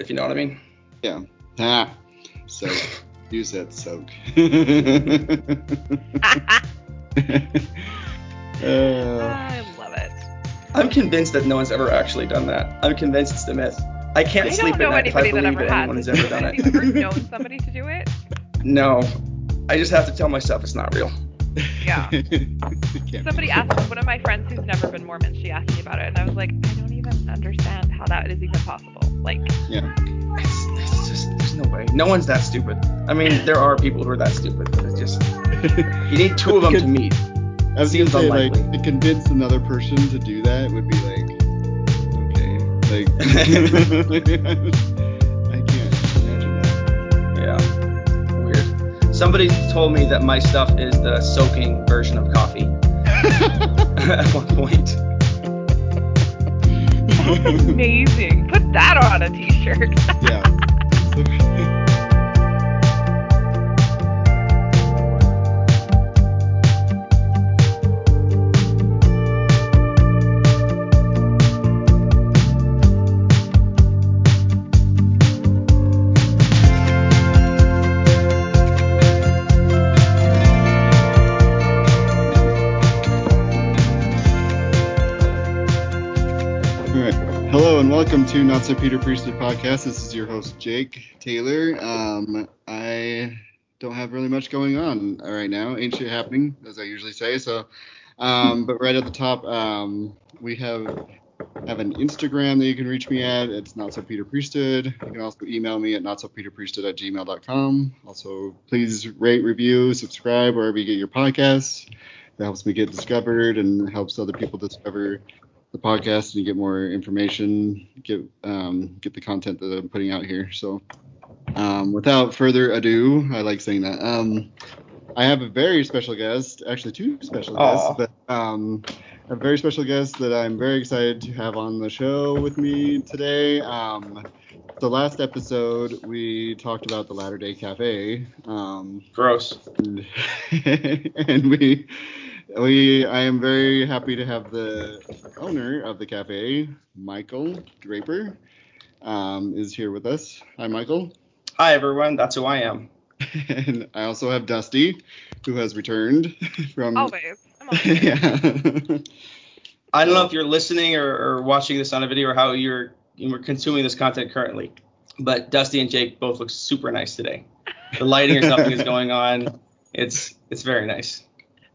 [0.00, 0.58] if you know what I mean.
[1.02, 1.20] Yeah.
[1.58, 1.90] Ah.
[2.46, 2.68] So
[3.30, 4.08] use that soak.
[8.60, 10.10] Uh, I love it.
[10.74, 12.84] I'm convinced that no one's ever actually done that.
[12.84, 13.78] I'm convinced it's a myth.
[14.16, 15.78] I can't I sleep at night if I anybody that believe ever that has.
[15.78, 16.58] anyone has ever done Have it.
[16.58, 18.08] you ever known somebody to do it?
[18.64, 19.00] No.
[19.68, 21.10] I just have to tell myself it's not real.
[21.84, 22.10] Yeah.
[22.10, 25.34] Somebody be- asked one of my friends who's never been Mormon.
[25.34, 28.30] She asked me about it, and I was like, I don't even understand how that
[28.30, 29.02] is even possible.
[29.22, 29.94] Like, Yeah.
[30.40, 31.86] It's, it's just, there's no way.
[31.92, 32.78] No one's that stupid.
[33.08, 35.22] I mean, there are people who are that stupid, but it's just,
[36.10, 37.14] you need two of them to meet.
[37.76, 38.62] I was Seems gonna say unlikely.
[38.64, 41.30] like to convince another person to do that would be like
[42.24, 42.58] okay
[42.90, 43.44] like I
[45.62, 45.94] can't
[46.24, 47.34] imagine that.
[47.38, 48.34] Yeah.
[48.42, 49.14] Weird.
[49.14, 52.64] Somebody told me that my stuff is the soaking version of coffee
[53.06, 54.96] at one point.
[57.68, 58.48] amazing.
[58.48, 59.98] Put that on a t-shirt.
[60.22, 61.74] yeah.
[88.18, 89.84] welcome to Not So Peter Priesthood podcast.
[89.84, 91.80] This is your host Jake Taylor.
[91.80, 93.38] Um, I
[93.78, 95.76] don't have really much going on right now.
[95.76, 97.38] Ain't shit happening, as I usually say.
[97.38, 97.66] So,
[98.18, 101.06] um, but right at the top, um, we have
[101.68, 103.50] have an Instagram that you can reach me at.
[103.50, 104.86] It's Not So Peter Priesthood.
[104.86, 107.94] You can also email me at notsopeterpriesthood at gmail.com.
[108.04, 111.88] Also, please rate, review, subscribe wherever you get your podcasts.
[112.38, 115.20] That helps me get discovered and helps other people discover
[115.72, 120.24] the podcast and get more information, get um, get the content that I'm putting out
[120.24, 120.50] here.
[120.50, 120.80] So,
[121.56, 124.00] um, without further ado, I like saying that.
[124.04, 124.50] Um,
[125.16, 127.94] I have a very special guest, actually two special guests, Aw.
[127.94, 128.84] but um,
[129.28, 133.02] a very special guest that I'm very excited to have on the show with me
[133.02, 133.60] today.
[133.60, 134.24] Um,
[134.80, 138.26] the last episode we talked about the Latter Day Cafe.
[138.44, 139.58] Um, Gross.
[139.78, 140.06] and,
[140.52, 141.88] and we
[142.56, 145.00] we I am very happy to have the
[145.36, 148.38] owner of the cafe, Michael Draper,
[149.02, 150.42] um, is here with us.
[150.56, 151.12] Hi, Michael.
[151.58, 152.16] Hi, everyone.
[152.16, 152.90] That's who I am.
[153.48, 155.02] And I also have Dusty,
[155.44, 156.36] who has returned
[156.74, 156.96] from.
[156.96, 157.46] Always.
[157.60, 157.84] I'm always.
[158.02, 158.98] yeah.
[159.92, 162.52] I don't know if you're listening or, or watching this on a video or how
[162.52, 164.72] you're you're consuming this content currently,
[165.18, 167.44] but Dusty and Jake both look super nice today.
[167.98, 169.60] The lighting or something is going on.
[169.92, 171.24] It's it's very nice.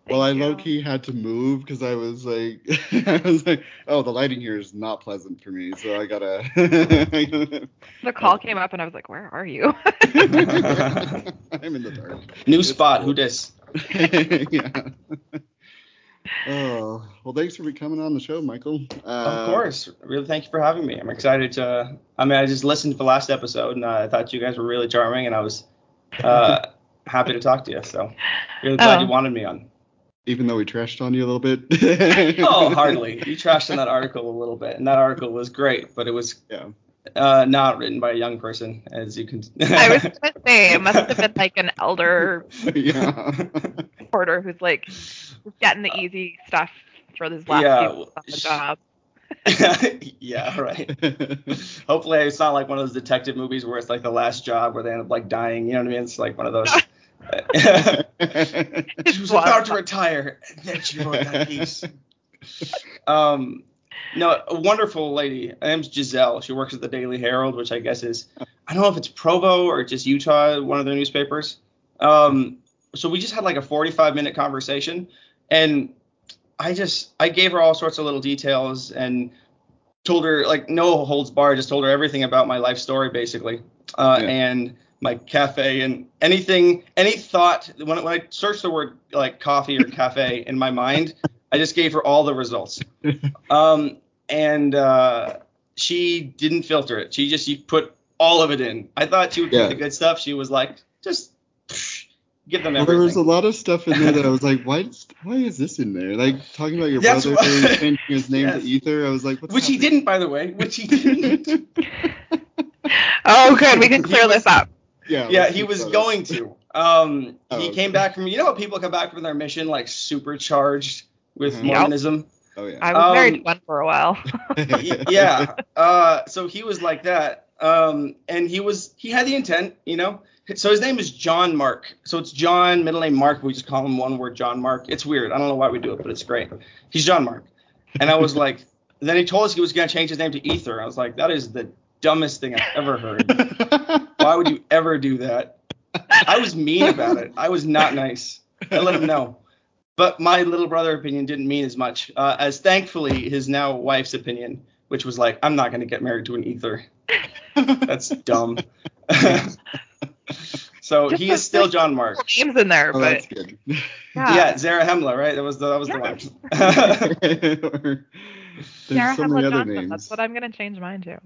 [0.09, 2.62] Well, I Thank low key had to move because I was like,
[3.08, 6.44] I was like, oh, the lighting here is not pleasant for me, so I gotta.
[8.03, 9.74] The call came up, and I was like, "Where are you?"
[10.14, 12.19] I'm in the dark.
[12.47, 13.00] New It's spot.
[13.00, 13.08] cool.
[13.08, 13.52] Who dis?
[13.91, 14.69] yeah.
[16.47, 18.81] Oh, well, thanks for coming on the show, Michael.
[19.06, 19.90] Uh, Of course.
[20.03, 21.00] Really, thank you for having me.
[21.00, 21.97] I'm excited to.
[22.18, 24.58] I mean, I just listened to the last episode and uh, I thought you guys
[24.58, 25.66] were really charming, and I was
[26.24, 26.59] uh,
[27.08, 27.81] happy to talk to you.
[27.84, 28.12] So,
[28.64, 29.02] really glad Oh.
[29.02, 29.66] you wanted me on.
[30.25, 31.61] Even though we trashed on you a little bit.
[32.47, 33.16] Oh, hardly.
[33.17, 36.11] You trashed on that article a little bit, and that article was great, but it
[36.11, 36.67] was Yeah.
[37.16, 39.44] uh, not written by a young person, as you can.
[39.61, 43.31] I was gonna say it must have been like an elder yeah.
[44.00, 44.88] reporter who's like
[45.59, 46.72] getting the easy stuff
[47.17, 48.78] for this last Yeah, few on the job.
[50.19, 50.90] yeah, right.
[51.88, 54.73] Hopefully, it's not like one of those detective movies where it's like the last job
[54.73, 55.67] where they end up like dying.
[55.67, 56.03] You know what I mean?
[56.03, 56.69] It's like one of those.
[59.11, 61.84] She was about to retire, and then she wrote that piece.
[63.07, 63.63] Um,
[64.16, 65.50] no, a wonderful lady.
[65.50, 66.41] Her name's Giselle.
[66.41, 68.28] She works at the Daily Herald, which I guess is,
[68.67, 71.57] I don't know if it's Provo or just Utah, one of their newspapers.
[72.00, 72.57] Um,
[72.95, 75.07] so we just had like a 45 minute conversation,
[75.50, 75.94] and
[76.59, 79.31] I just I gave her all sorts of little details and
[80.03, 83.61] told her like no holds bar, just told her everything about my life story basically,
[83.97, 84.28] uh, Yeah.
[84.28, 89.78] and my cafe and anything, any thought when, when I searched the word like coffee
[89.78, 91.14] or cafe in my mind,
[91.52, 92.79] I just gave her all the results.
[93.50, 93.97] Um,
[94.29, 95.40] and uh,
[95.76, 97.14] she didn't filter it.
[97.14, 98.90] She just she put all of it in.
[98.97, 99.67] I thought she would pick Yeah.
[99.67, 100.20] the good stuff.
[100.20, 101.32] She was like just
[101.67, 102.06] psh,
[102.47, 104.64] give them Well, there was a lot of stuff in there that I was like,
[104.70, 106.16] why, is- why is this in there?
[106.16, 108.61] Like talking about your That's brother what- changing his name Yes.
[108.64, 109.06] to Ether.
[109.06, 110.52] I was like, what's which he didn't, by the way.
[110.52, 111.67] Which he didn't.
[113.26, 113.79] Oh, good.
[113.79, 114.70] We can clear this up.
[115.13, 115.29] Yeah.
[115.29, 116.55] yeah, he was that going to.
[116.75, 117.75] Um, Oh, he okay.
[117.75, 118.27] came back from.
[118.27, 121.05] You know how people come back from their mission like supercharged
[121.35, 121.57] with Mhm.
[121.57, 121.65] Yep.
[121.65, 122.25] Mormonism.
[122.57, 122.77] Oh yeah.
[122.81, 124.17] I was married Um, to one for a while.
[125.09, 125.55] Yeah.
[125.75, 127.47] Uh, so he was like that.
[127.59, 130.21] Um, and he was he had the intent, you know.
[130.55, 131.93] So his name is John Mark.
[132.03, 133.41] So it's John, middle name Mark.
[133.43, 134.85] We just call him one word John Mark.
[134.89, 135.31] It's weird.
[135.31, 136.49] I don't know why we do it, but it's great.
[136.89, 137.45] He's John Mark.
[137.99, 138.65] And I was like,
[138.99, 140.81] then he told us he was gonna change his name to Ether.
[140.81, 141.69] I was like, that is the
[142.01, 143.25] dumbest thing I've ever heard.
[144.23, 145.58] why would you ever do that?
[146.09, 147.34] I was mean about it.
[147.37, 148.40] I was not nice.
[148.72, 149.37] I let him know.
[149.96, 154.14] But my little brother opinion didn't mean as much uh, as thankfully his now wife's
[154.16, 156.84] opinion, which was like, I'm not going to get married to an ether.
[157.55, 158.58] That's dumb.
[160.81, 162.17] so Just he is still John Mark.
[162.37, 163.58] names in there, Oh, but that's good.
[163.67, 163.78] yeah.
[164.16, 165.35] Yeah, Zarahemla, right?
[165.35, 166.29] That was the that was Yes.
[166.52, 168.05] the one.
[168.63, 169.75] Or- There's Sarah so Hemla many other Johnson.
[169.75, 169.89] names.
[169.89, 171.19] That's what I'm gonna change mine to.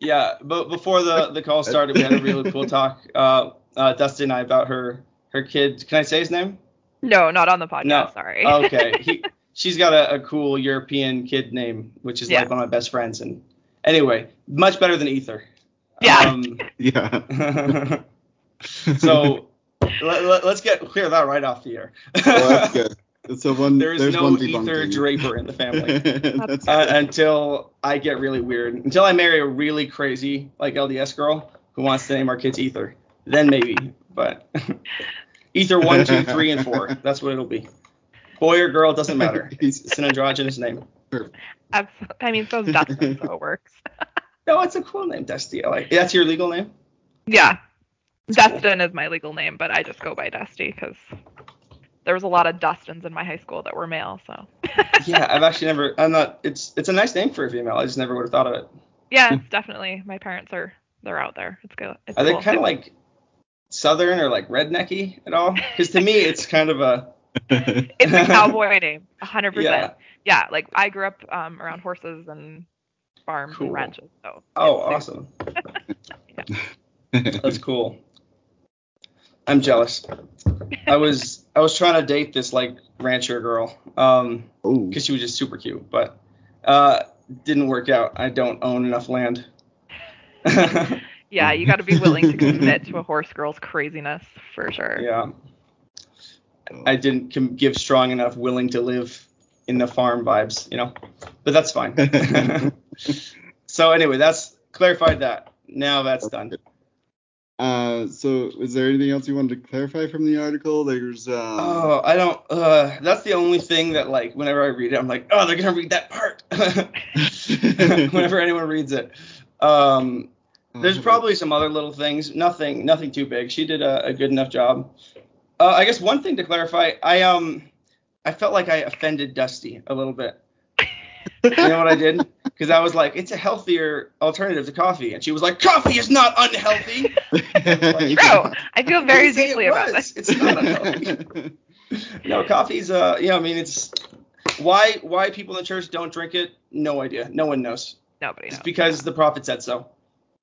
[0.00, 3.92] yeah, but before the the call started, we had a really cool talk, uh, uh,
[3.94, 5.86] Dustin and I, about her her kid.
[5.88, 6.58] Can I say his name?
[7.02, 7.84] no, not on the podcast.
[7.84, 8.10] No.
[8.12, 8.44] Sorry.
[8.46, 8.92] okay.
[9.00, 9.22] He,
[9.54, 12.40] she's got a, a cool European kid name, which is Yeah.
[12.40, 13.20] like one of my best friends.
[13.20, 13.42] And
[13.84, 15.44] anyway, much better than Ether.
[16.02, 16.18] Yeah.
[16.18, 18.00] Um, Yeah.
[18.62, 19.46] so
[20.02, 21.92] let, us get clear that right off the air.
[22.26, 22.96] well, that's good.
[23.36, 24.92] So one, There is there's no one Ether debunking.
[24.92, 26.58] Draper in the family.
[26.68, 28.74] Uh, until I get really weird.
[28.74, 32.58] Until I marry a really crazy like LDS girl who wants to name our kids
[32.58, 32.94] Ether.
[33.26, 33.76] Then maybe.
[34.14, 34.48] But
[35.54, 36.96] Ether one, two, three, and four.
[37.02, 37.68] That's what it'll be.
[38.40, 39.50] Boy or girl doesn't matter.
[39.60, 40.84] It's, it's an androgynous name.
[41.72, 41.90] Abs-
[42.20, 43.72] I mean, so is Dustin, so it works.
[44.46, 45.64] No, it's a cool name, Dusty.
[45.64, 45.90] I like.
[45.90, 46.70] That's your legal name.
[47.26, 47.58] Yeah.
[48.28, 48.60] That's cool.
[48.60, 50.96] Dustin is my legal name, but I just go by Dusty because
[52.08, 54.18] there was a lot of Dustins in my high school that were male.
[54.26, 54.46] So
[55.04, 55.94] Yeah, I've actually never.
[55.98, 56.38] I'm not.
[56.42, 57.76] It's it's a nice name for a female.
[57.76, 58.68] I just never would have thought of it.
[59.10, 60.72] yeah, it's definitely my parents are
[61.02, 61.58] they're out there.
[61.64, 61.94] It's good.
[62.06, 62.40] It's Are they cool.
[62.40, 62.94] kind of like
[63.68, 65.52] southern or like rednecky at all?
[65.52, 67.08] Because to me, it's kind of a.
[67.50, 69.76] It's a cowboy name, hundred Yeah.
[69.76, 69.92] percent.
[70.24, 72.64] Yeah, like I grew up um, around horses and
[73.26, 73.66] farms Cool.
[73.66, 74.08] and ranches.
[74.22, 75.28] So Oh, awesome.
[77.12, 77.98] That's cool.
[79.48, 80.06] I'm jealous.
[80.86, 85.20] I was I was trying to date this like rancher girl, um, because she was
[85.20, 86.18] just super cute, but
[86.64, 87.04] uh,
[87.44, 88.12] didn't work out.
[88.16, 89.46] I don't own enough land.
[91.30, 94.22] Yeah, you got to be willing to commit to a horse girl's craziness
[94.54, 94.98] for sure.
[94.98, 95.26] yeah,
[96.86, 99.26] I didn't com- give strong enough willing to live
[99.66, 100.94] in the farm vibes, you know,
[101.44, 101.94] but that's fine.
[103.66, 105.52] so anyway, that's clarified that.
[105.66, 106.52] Now that's done.
[107.58, 110.84] Uh, so is there anything else you wanted to clarify from the article?
[110.84, 111.34] There's um.
[111.34, 112.40] Oh, I don't.
[112.48, 115.56] Uh, that's the only thing that like whenever I read it, I'm like, oh, they're
[115.56, 116.44] gonna read that part.
[118.12, 119.10] whenever anyone reads it.
[119.60, 120.28] Um,
[120.74, 122.34] there's probably some other little things.
[122.34, 123.50] Nothing, nothing too big.
[123.50, 124.90] She did a, a good enough job.
[125.58, 127.68] Uh, I guess one thing to clarify, I um,
[128.24, 130.40] I felt like I offended Dusty a little bit.
[131.44, 132.26] You know what I did?
[132.44, 135.98] Because I was like, it's a healthier alternative to coffee, and she was like, coffee
[135.98, 137.08] is not unhealthy.
[137.30, 138.52] True.
[138.74, 140.12] I feel very Didn't say deeply it about was.
[140.14, 140.28] this.
[140.30, 141.56] It's not unhealthy.
[142.24, 143.92] no, coffee's uh, yeah, I mean, it's
[144.58, 146.50] why why people in the church don't drink it.
[146.72, 147.28] No idea.
[147.32, 147.96] No one knows.
[148.20, 148.62] Nobody It's knows.
[148.64, 149.86] because the prophet said so.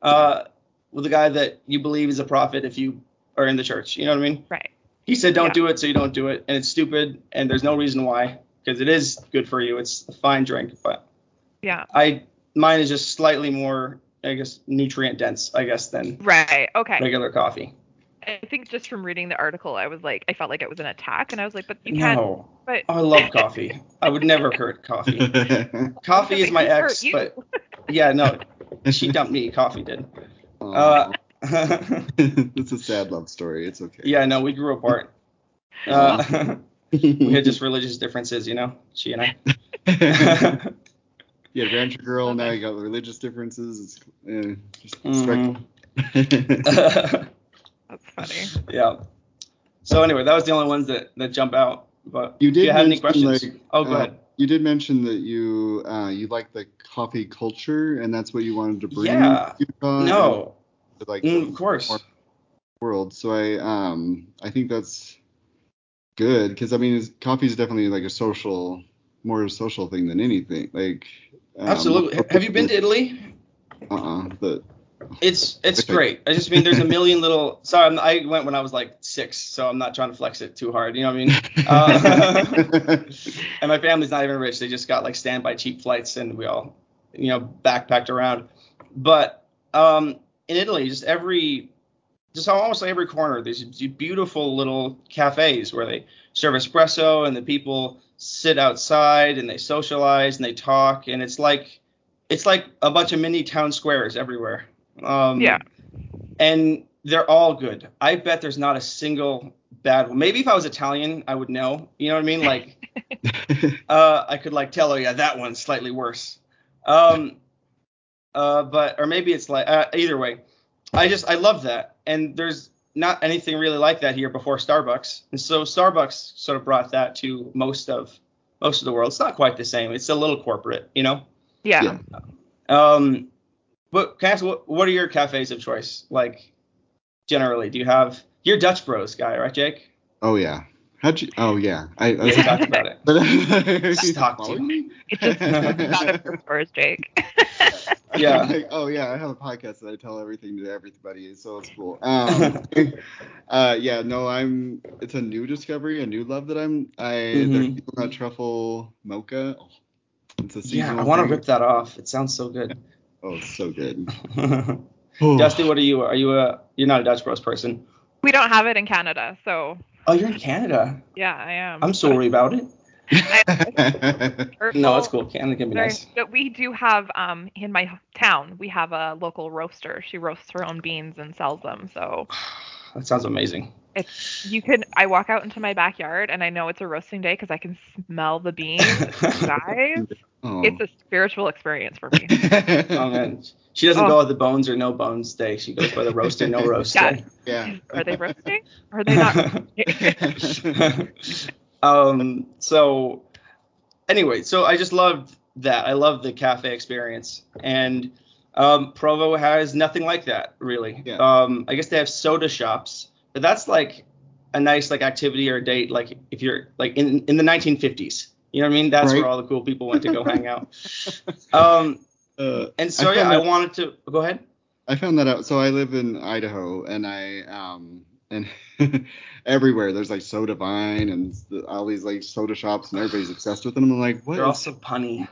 [0.01, 0.43] Uh,
[0.91, 3.01] with the guy that you believe is a prophet if you
[3.37, 3.97] are in the church.
[3.97, 4.45] You know what I mean?
[4.49, 4.69] Right.
[5.05, 5.53] He said don't Yeah.
[5.53, 8.39] do it, so you don't do it, and it's stupid, and there's no reason why,
[8.65, 9.77] because it is good for you.
[9.77, 11.07] It's a fine drink, but
[11.61, 11.85] Yeah.
[11.93, 12.23] I
[12.55, 16.69] mine is just slightly more, I guess, nutrient dense, I guess, than Right.
[16.75, 16.99] Okay.
[17.01, 17.73] regular coffee.
[18.27, 20.79] I think just from reading the article, I was like, I felt like it was
[20.79, 22.19] an attack, and I was like, but you can't.
[22.19, 23.79] No, But I love coffee.
[24.01, 25.19] I would never hurt coffee.
[26.03, 27.37] Coffee is my ex, but
[27.87, 28.39] yeah, no,
[28.89, 29.51] she dumped me.
[29.51, 30.05] Coffee did.
[30.59, 31.11] Uh,
[31.43, 33.67] it's a sad love story.
[33.67, 34.01] It's okay.
[34.05, 35.13] yeah, no, we grew apart.
[35.85, 36.55] Uh,
[36.91, 39.35] we had just religious differences, you know, she and I.
[41.53, 42.33] you had rancher girl.
[42.33, 43.99] Now you got religious differences.
[44.25, 45.65] It's uh, just Mhm.
[47.89, 48.63] That's funny.
[48.69, 48.97] yeah.
[49.83, 51.87] So anyway, that was the only ones that, that jump out.
[52.05, 53.43] But You if did you had any questions?
[53.43, 54.19] like, oh, go uh, ahead.
[54.37, 58.55] You did mention that you uh, you like the coffee culture, and that's what you
[58.55, 59.05] wanted to bring.
[59.07, 59.53] Yeah.
[59.57, 60.55] to Utah No,
[60.99, 62.03] to, like mm, of course.
[62.81, 63.13] world.
[63.13, 65.17] So I um I think that's
[66.15, 68.83] good because I mean coffee is definitely like a social
[69.23, 70.69] more a social thing than anything.
[70.73, 71.05] Like
[71.57, 72.21] um, Absolutely.
[72.29, 73.19] Have you been to Italy?
[73.89, 74.29] Uh-uh.
[74.39, 74.63] But
[75.21, 76.21] It's it's great.
[76.27, 77.59] I just mean there's a million little.
[77.63, 80.41] Sorry, I'm, I went when I was like six, so I'm not trying to flex
[80.41, 80.95] it too hard.
[80.95, 81.31] You know what I mean?
[81.67, 82.95] Uh,
[83.61, 84.59] and my family's not even rich.
[84.59, 86.75] They just got like standby cheap flights, and we all,
[87.13, 88.49] you know, backpacked around.
[88.95, 91.69] But um, in Italy, just every,
[92.35, 97.41] just almost every corner, there's these beautiful little cafes where they serve espresso, and the
[97.41, 101.79] people sit outside and they socialize and they talk, and it's like,
[102.29, 104.65] it's like a bunch of mini town squares everywhere.
[105.01, 105.59] Um, Yeah.
[106.39, 107.87] And they're all good.
[108.01, 110.17] I bet there's not a single bad one.
[110.17, 111.87] Maybe if I was Italian, I would know.
[111.97, 112.43] You know what I mean?
[112.43, 112.75] Like,
[113.89, 116.39] uh, I could like tell, oh yeah, that one's slightly worse.
[116.85, 117.37] Um,
[118.33, 120.41] uh, but or maybe it's like uh, either way.
[120.93, 125.23] I just I love that, and there's not anything really like that here before Starbucks,
[125.31, 128.17] and so Starbucks sort of brought that to most of
[128.61, 129.09] most of the world.
[129.09, 129.91] It's not quite the same.
[129.91, 131.23] It's a little corporate, you know.
[131.63, 131.83] Yeah.
[131.83, 132.19] Yeah.
[132.69, 133.27] Um,
[133.91, 136.51] but can I ask what, what are your cafes of choice like?
[137.27, 139.89] Generally, do you have you're Dutch Bros guy, right, Jake?
[140.21, 140.61] oh yeah.
[140.97, 141.29] How'd you?
[141.37, 141.87] Oh yeah.
[141.97, 142.99] I, I We was talked about it.
[143.05, 143.23] But
[143.95, 144.45] Stalked you.
[144.45, 144.89] Following me?
[145.09, 147.19] It just out of your stores, Jake.
[148.17, 148.45] Yeah.
[148.49, 151.69] Like, oh yeah, I have a podcast that I tell everything to everybody, so it's
[151.75, 151.97] cool.
[152.01, 152.63] Um,
[153.49, 154.81] uh, yeah, no, I'm.
[155.01, 156.91] It's a new discovery, a new love that I'm.
[156.97, 157.51] I Mhm.
[157.51, 159.55] there's hazelnut truffle mocha.
[159.59, 159.67] Oh,
[160.43, 161.97] it's a seasonal Yeah, I want to rip that off.
[161.97, 162.77] It sounds so good.
[163.23, 164.07] Oh, it's so good.
[165.19, 166.01] Dusty, what are you?
[166.03, 166.59] Are you a?
[166.75, 167.83] You're not a Dutch Bros person.
[168.21, 171.01] we don't have it in Canada, so Oh, you're in Canada.
[171.15, 171.83] yeah, I am.
[171.83, 172.65] I'm sorry about it.
[174.59, 175.25] Or- No, it's cool.
[175.25, 176.05] Canada can be Sorry, nice.
[176.15, 180.03] But we do have um in my town we have a local roaster.
[180.07, 181.89] She roasts her own beans and sells them.
[181.93, 182.27] So
[182.95, 183.73] That sounds amazing.
[183.95, 187.21] it's you can I walk out into my backyard and I know it's a roasting
[187.21, 188.85] day because I can smell the beans.
[188.85, 190.05] Guys,
[190.43, 190.61] oh.
[190.63, 192.27] it's a spiritual experience for me.
[192.89, 193.43] Oh man,
[193.73, 194.07] she doesn't Oh.
[194.07, 195.57] go with the bones or no bones day.
[195.57, 197.11] She goes by the roast or no roast Yeah.
[197.11, 197.25] day.
[197.45, 197.75] yeah.
[197.93, 198.61] Are they roasting?
[198.93, 199.63] Or are they not?
[201.85, 202.45] Um.
[202.59, 203.21] So,
[204.09, 205.85] anyway, so I just loved that.
[205.87, 208.11] I love the cafe experience, and
[208.55, 211.01] um, Provo has nothing like that really.
[211.05, 211.17] Yeah.
[211.17, 211.65] Um.
[211.67, 214.05] I guess they have soda shops, but that's like
[214.53, 215.91] a nice like activity or a date.
[215.91, 218.27] Like if you're like in in the 1950s.
[218.51, 218.89] You know what I mean?
[218.89, 219.19] That's Right.
[219.19, 220.67] where all the cool people went to go hang out.
[221.53, 221.99] Um,
[222.37, 224.39] Uh, and so I yeah, I wanted to go ahead.
[224.87, 225.45] I found that out.
[225.45, 228.47] So I live in Idaho, and I um and
[229.45, 233.65] everywhere there's like Soda Vine and the, all these like soda shops, and everybody's obsessed
[233.65, 233.83] with them.
[233.83, 234.35] And I'm like, what?
[234.35, 235.27] They're is- also punny.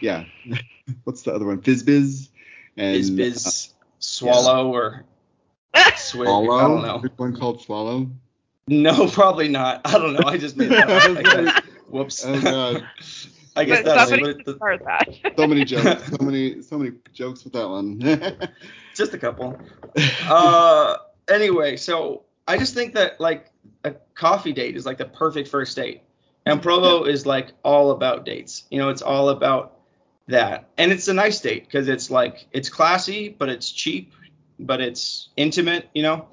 [0.00, 0.24] Yeah.
[1.04, 1.60] What's the other one?
[1.60, 2.28] Fizbiz.
[2.76, 5.04] And Biz Biz Swallow or
[5.96, 6.26] Swig.
[6.26, 6.58] Swallow.
[6.58, 6.98] I don't know.
[6.98, 8.10] There's one called Swallow.
[8.68, 9.80] No, probably not.
[9.84, 10.26] I don't know.
[10.26, 11.18] I just made that up.
[11.24, 11.62] I.
[11.88, 12.24] Whoops.
[12.26, 12.86] Oh god.
[13.54, 15.34] I guess but that's somebody what should it, start that.
[15.38, 16.08] So many jokes.
[16.10, 16.62] So many.
[16.62, 18.00] So many jokes with that one.
[18.94, 19.58] just a couple.
[20.28, 20.96] Uh,
[21.28, 23.50] anyway, so I just think that like
[23.84, 26.02] a coffee date is like the perfect first date,
[26.44, 26.62] and mm-hmm.
[26.62, 28.64] Provo is like all about dates.
[28.70, 29.78] You know, it's all about
[30.28, 34.12] that, and it's a nice date because it's like it's classy, but it's cheap,
[34.58, 35.88] but it's intimate.
[35.94, 36.28] You know.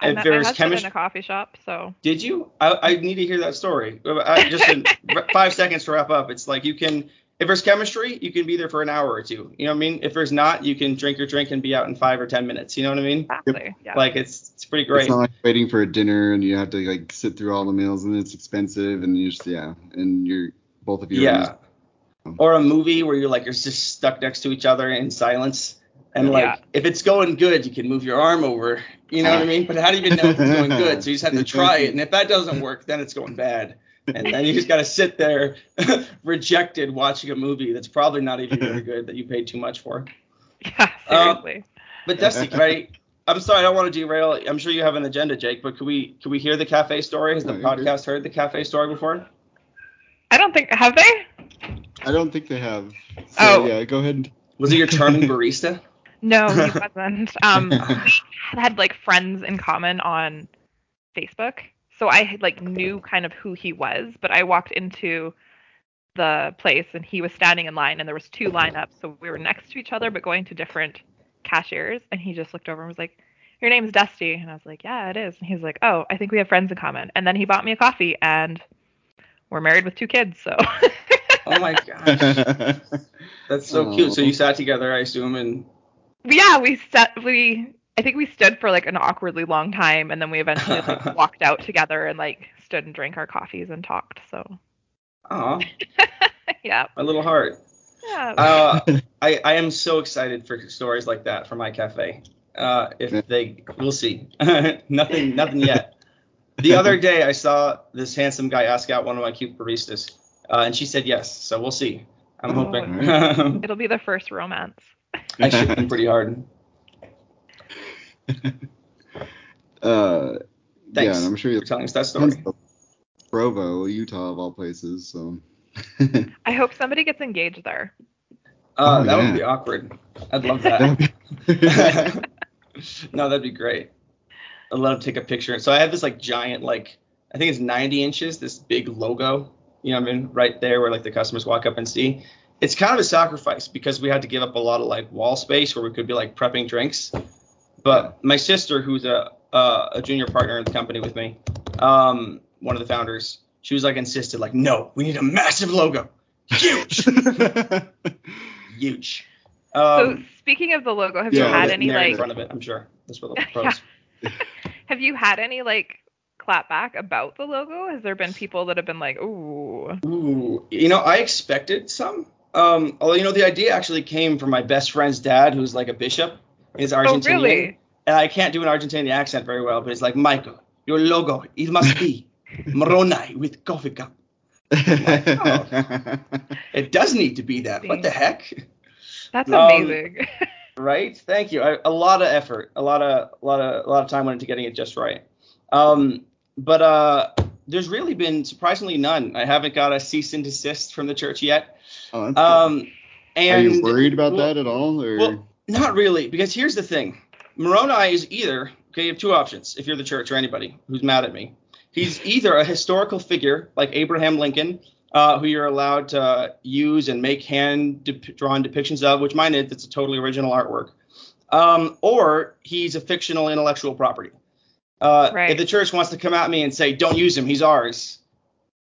[0.00, 2.50] I If met my husband chemistry- in a coffee shop, so Did you?
[2.60, 4.00] I, I need to hear that story.
[4.04, 4.84] Uh, I, just in
[5.32, 6.32] five seconds to wrap up.
[6.32, 7.10] It's like you can,
[7.44, 9.52] if there's chemistry, you can be there for an hour or two.
[9.58, 10.00] You know what I mean?
[10.02, 12.46] If there's not, you can drink your drink and be out in five or ten
[12.46, 12.76] minutes.
[12.76, 13.20] You know what I mean?
[13.20, 13.76] exactly.
[13.84, 13.94] Yeah.
[13.94, 15.02] Like it's it's pretty great.
[15.02, 15.16] It's great.
[15.16, 17.72] not like waiting for a dinner and you have to like sit through all the
[17.72, 20.50] meals and it's expensive and you just yeah and you're
[20.82, 21.54] both of you are Yeah.
[22.38, 25.76] Or a movie where you're like you're just stuck next to each other in silence.
[26.14, 26.56] And like Yeah.
[26.72, 28.82] if it's going good, you can move your arm over.
[29.10, 29.66] You know what I mean?
[29.66, 31.04] But how do you even know if it's going good?
[31.04, 31.90] So you just have to try it.
[31.90, 33.76] And if that doesn't work, then it's going bad.
[34.06, 35.56] And then you just got to sit there
[36.24, 39.80] rejected watching a movie that's probably not even very good that you paid too much
[39.80, 40.04] for.
[40.60, 40.90] yeah.
[41.08, 41.64] Uh, Seriously.
[42.06, 42.88] But Dusty, can I?
[43.26, 44.38] I'm sorry, I don't want to derail.
[44.46, 45.62] I'm sure you have an agenda, Jake.
[45.62, 47.32] But could we could we hear the cafe story?
[47.34, 47.64] Has the Oh, good.
[47.64, 49.26] podcast heard the cafe story before?
[50.30, 51.26] I don't think have they?
[52.04, 52.92] I don't think they have.
[53.28, 53.66] So Oh.
[53.66, 54.30] yeah, go ahead.
[54.58, 55.80] Was it your charming barista?
[56.20, 57.30] No, he wasn't.
[57.42, 57.76] Um, we
[58.52, 60.48] had like friends in common on
[61.16, 61.54] Facebook,
[61.98, 64.14] so I like knew kind of who he was.
[64.20, 65.34] But I walked into
[66.16, 69.30] the place and he was standing in line, and there was two lineups, so we
[69.30, 71.00] were next to each other but going to different
[71.44, 72.02] cashiers.
[72.12, 73.18] And he just looked over and was like,
[73.60, 76.04] "Your name's Dusty," and I was like, "Yeah, it is." And he was like, "Oh,
[76.10, 78.60] I think we have friends in common." And then he bought me a coffee, and
[79.50, 80.56] we're married with two kids, so.
[81.46, 82.36] Oh my gosh,
[83.48, 83.94] that's so Oh.
[83.94, 84.12] cute.
[84.14, 85.66] So you sat together, I assume, and
[86.24, 90.20] yeah, we sat we I think we stood for like an awkwardly long time and
[90.20, 93.84] then we eventually like walked out together and like stood and drank our coffees and
[93.84, 94.20] talked.
[94.30, 94.58] So
[95.30, 95.60] oh,
[96.64, 96.86] yeah.
[96.96, 97.60] my little heart.
[98.08, 98.34] Yeah.
[98.36, 98.80] Uh,
[99.22, 102.22] I I am so excited for stories like that for my cafe.
[102.54, 104.28] Uh, if they, we'll see.
[104.88, 105.94] nothing, nothing yet.
[106.58, 110.12] The other day, I saw this handsome guy ask out one of my cute baristas,
[110.48, 111.36] uh, and she said yes.
[111.36, 112.06] So we'll see.
[112.40, 112.64] I'm Oh.
[112.64, 113.62] hoping.
[113.64, 114.78] It'll be the first romance.
[115.40, 116.44] I shoot him pretty hard.
[119.82, 120.38] uh, yeah,
[120.94, 122.32] Thanks and I'm sure you're telling us that story.
[123.30, 125.08] Provo, Utah of all places.
[125.08, 125.38] So
[126.46, 127.94] I hope somebody gets engaged there.
[128.76, 129.24] Uh, Oh, that yeah.
[129.30, 129.98] would be awkward.
[130.32, 130.98] I'd love That'd
[131.46, 132.24] that.
[132.26, 132.28] be-
[133.12, 133.90] no, that'd be great.
[134.72, 135.58] I'd love to take a picture.
[135.58, 136.96] So I have this like giant, like
[137.34, 139.52] I think it's 90 inches, this big logo.
[139.82, 140.30] You know what I mean?
[140.32, 142.24] Right there where like the customers walk up and see.
[142.60, 145.10] It's kind of a sacrifice because we had to give up a lot of like
[145.12, 147.12] wall space where we could be like prepping drinks.
[147.84, 151.38] But my sister, who's a uh, a junior partner in the company with me,
[151.78, 155.70] um, one of the founders, she was like insisted, like, no, we need a massive
[155.70, 156.08] logo,
[156.50, 157.04] huge,
[158.78, 159.26] huge.
[159.74, 162.18] so Um, speaking of the logo, have yeah, you had the any narrative in like
[162.18, 162.88] front of it, I'm sure.
[163.06, 163.70] That's what the Yeah.
[163.70, 163.82] pros.
[164.86, 165.98] have you had any like
[166.40, 167.88] clapback about the logo?
[167.88, 172.26] Has there been people that have been like, ooh, Ooh, you know, I expected some.
[172.54, 175.88] Um, although you know, the idea actually came from my best friend's dad, who's like
[175.88, 176.38] a bishop.
[176.76, 177.78] He's oh Argentinian, really?
[178.06, 181.44] and I can't do an Argentinian accent very well, but it's like Michael, your logo,
[181.56, 182.26] it must be
[182.66, 184.12] Moroni with coffee cup.
[186.74, 187.86] It does need to be that.
[187.86, 188.52] What the heck?
[189.32, 190.26] That's Um, amazing.
[190.76, 191.16] Right?
[191.16, 191.62] Thank you.
[191.62, 194.26] I, a lot of effort, a lot of, a lot of, a lot of time
[194.26, 195.22] went into getting it just right.
[195.72, 196.22] Um,
[196.58, 197.30] but uh,
[197.68, 199.36] there's really been surprisingly none.
[199.36, 201.78] I haven't got a cease and desist from the church yet.
[202.12, 202.40] Oh, that's good.
[202.40, 202.88] Um,
[203.36, 205.00] Are you worried about well- that at all?
[205.00, 207.20] Or well, Not really, because here's the thing.
[207.56, 209.04] Moroni is either okay.
[209.04, 211.54] You have two options if you're the church or anybody who's mad at me.
[211.90, 214.80] He's either a historical figure like Abraham Lincoln,
[215.12, 219.54] uh, who you're allowed to use and make hand dep- drawn depictions of, which mine
[219.54, 219.70] is.
[219.70, 220.90] It's a totally original artwork.
[221.50, 224.30] Um, or he's a fictional intellectual property.
[225.00, 225.50] Uh, Right.
[225.50, 228.18] If the church wants to come at me and say, "Don't use him, he's ours,"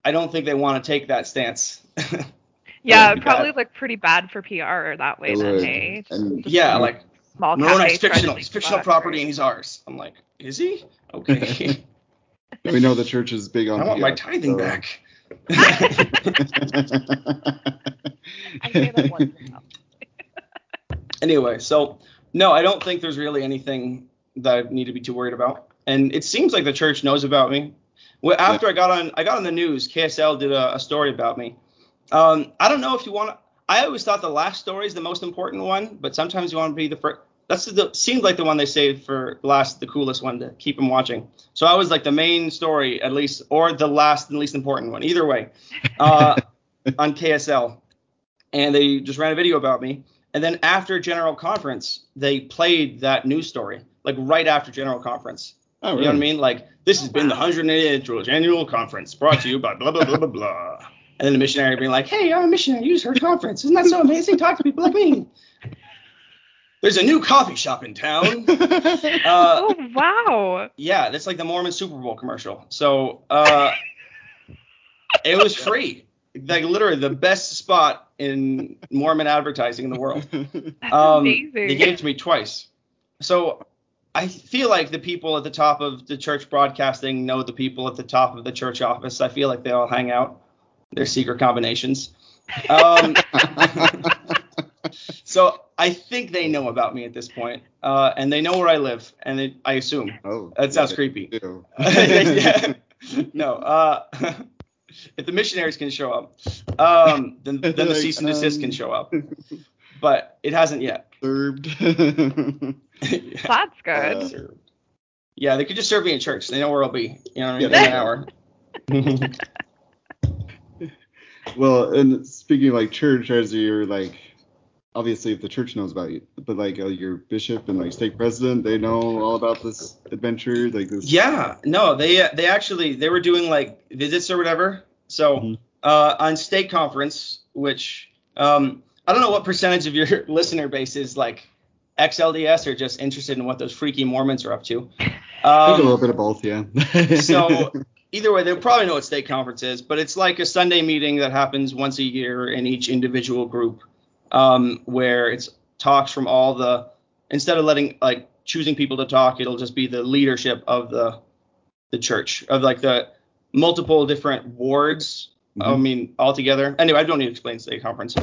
[0.04, 1.82] I don't think they want to take that stance.
[2.84, 3.56] yeah, it'd probably bad.
[3.58, 5.64] look pretty bad for PR that way It then, would.
[5.64, 6.04] hey?
[6.10, 7.04] And yeah, like
[7.36, 8.36] Small cat Moroni's face fictional.
[8.38, 9.82] It's fictional property and he's ours.
[9.88, 10.84] I'm like, is he?
[11.14, 11.84] Okay.
[12.66, 13.82] we know the church is big on.
[13.82, 15.00] I want my tithing so- back.
[15.50, 15.56] I
[18.72, 19.64] say that once in a while.
[21.22, 22.00] anyway, so
[22.34, 24.08] no, I don't think there's really anything
[24.38, 25.68] that I need to be too worried about.
[25.86, 27.74] And it seems like the church knows about me.
[28.22, 29.88] Well, after I got on, I got on the news.
[29.88, 31.56] KSL did a, a story about me.
[32.12, 33.38] Um, I don't know if you want to.
[33.70, 36.72] I always thought the last story is the most important one, but sometimes you want
[36.72, 37.20] to be the first.
[37.50, 40.76] That's the seemed like the one they saved for last, the coolest one to keep
[40.76, 41.28] them watching.
[41.54, 44.92] So I was like the main story at least, or the last and least important
[44.92, 45.04] one.
[45.04, 45.50] Either way,
[46.00, 46.36] uh,
[47.00, 47.80] on KSL,
[48.54, 50.04] and they just ran a video about me.
[50.34, 55.56] And then after general conference, they played that news story, like right after general conference.
[55.82, 56.08] Oh, You know really?
[56.08, 56.38] what I mean?
[56.38, 57.50] Like this has Oh, been the wow.
[57.50, 60.67] 108th annual conference brought to you by blah blah blah blah blah.
[61.20, 62.86] And then the missionary being like, "Hey, I'm a missionary.
[62.86, 63.64] You just heard conference.
[63.64, 64.38] Isn't that so amazing?
[64.38, 65.26] Talk to people like me."
[66.82, 68.46] There's a new coffee shop in town.
[69.26, 70.70] Uh, oh wow.
[70.78, 72.66] yeah, that's like the Mormon Super Bowl commercial.
[72.70, 73.72] So uh,
[75.26, 76.06] it was free.
[76.46, 80.28] Like literally the best spot in Mormon advertising in the world.
[80.32, 81.52] That's Um, amazing.
[81.54, 82.68] They gave it to me twice.
[83.22, 83.66] So
[84.14, 87.88] I feel like the people at the top of the church broadcasting know the people
[87.88, 89.20] at the top of the church office.
[89.20, 90.42] I feel like they all hang out.
[90.94, 92.12] Their secret combinations.
[92.70, 93.16] Um,
[95.24, 98.68] so I think they know about me at this point, uh, and they know where
[98.68, 100.12] I live, and it, I assume.
[100.24, 101.30] oh, That sounds yeah, creepy.
[101.80, 102.74] Yeah.
[103.34, 103.56] No.
[103.56, 104.04] Uh,
[105.18, 106.40] if the missionaries can show up,
[106.80, 109.14] um, then, then the Like, cease and desist um, can show up.
[110.02, 111.12] But it hasn't yet.
[111.22, 111.66] Served.
[111.80, 113.86] That's good.
[113.86, 114.30] Uh,
[115.36, 116.48] yeah, they could just serve me in church.
[116.48, 117.20] They know where I'll be.
[117.36, 117.68] You know, what I mean?
[117.68, 118.26] In an hour.
[121.58, 124.14] Well, and speaking of like church, as you're like,
[124.96, 128.18] obviously if the church knows about you, but like uh, your bishop and like stake
[128.18, 131.06] president, they know all about this adventure, like this.
[131.06, 134.84] Yeah, no, they they actually they were doing like visits or whatever.
[135.08, 135.58] So Mhm.
[135.84, 140.96] uh, on stake conference, which um, I don't know what percentage of your listener base
[140.96, 141.48] is like
[141.98, 144.90] XLDS or just interested in what those freaky Mormons are up to.
[145.00, 146.64] Think a little Um, bit of both, yeah.
[147.22, 147.72] so
[148.12, 151.18] either way, they'll probably know what stake conference is, but it's like a Sunday meeting
[151.18, 153.82] that happens once a year in each individual group,
[154.32, 156.88] um, where it's talks from all the
[157.30, 161.20] instead of letting like choosing people to talk, it'll just be the leadership of the
[161.92, 163.10] the church of like the
[163.54, 165.30] multiple different wards.
[165.60, 165.82] I Mhm.
[165.82, 166.76] mean, all together.
[166.78, 168.16] Anyway, I don't need to explain stake conference,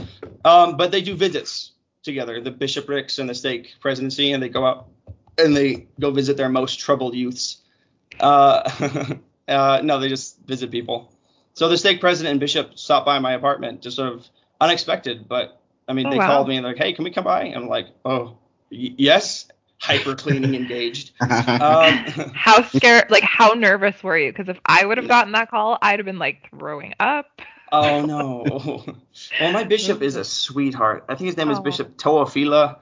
[0.44, 1.72] um, but they do visits
[2.04, 4.86] together, the bishoprics and the stake presidency, and they go out
[5.36, 7.56] and they go visit their most troubled youths.
[8.20, 8.62] Uh,
[9.48, 11.12] uh, no, they just visit people.
[11.54, 14.26] So the stake president and bishop stopped by my apartment, just sort of
[14.60, 15.28] unexpected.
[15.28, 16.26] But I mean, Oh, they wow.
[16.26, 18.38] called me and they're like, "Hey, can we come by?" And I'm like, "Oh,
[18.70, 19.46] y- yes."
[19.78, 21.10] Hyper cleaning engaged.
[21.20, 21.96] Um,
[22.34, 24.32] How scared, like how nervous were you?
[24.32, 27.42] Because if I would have gotten that call, I'd have been like throwing up.
[27.70, 28.82] oh no.
[29.40, 31.04] Well, my bishop is a sweetheart.
[31.08, 31.62] I think his name is Oh.
[31.62, 32.78] Bishop Toafila.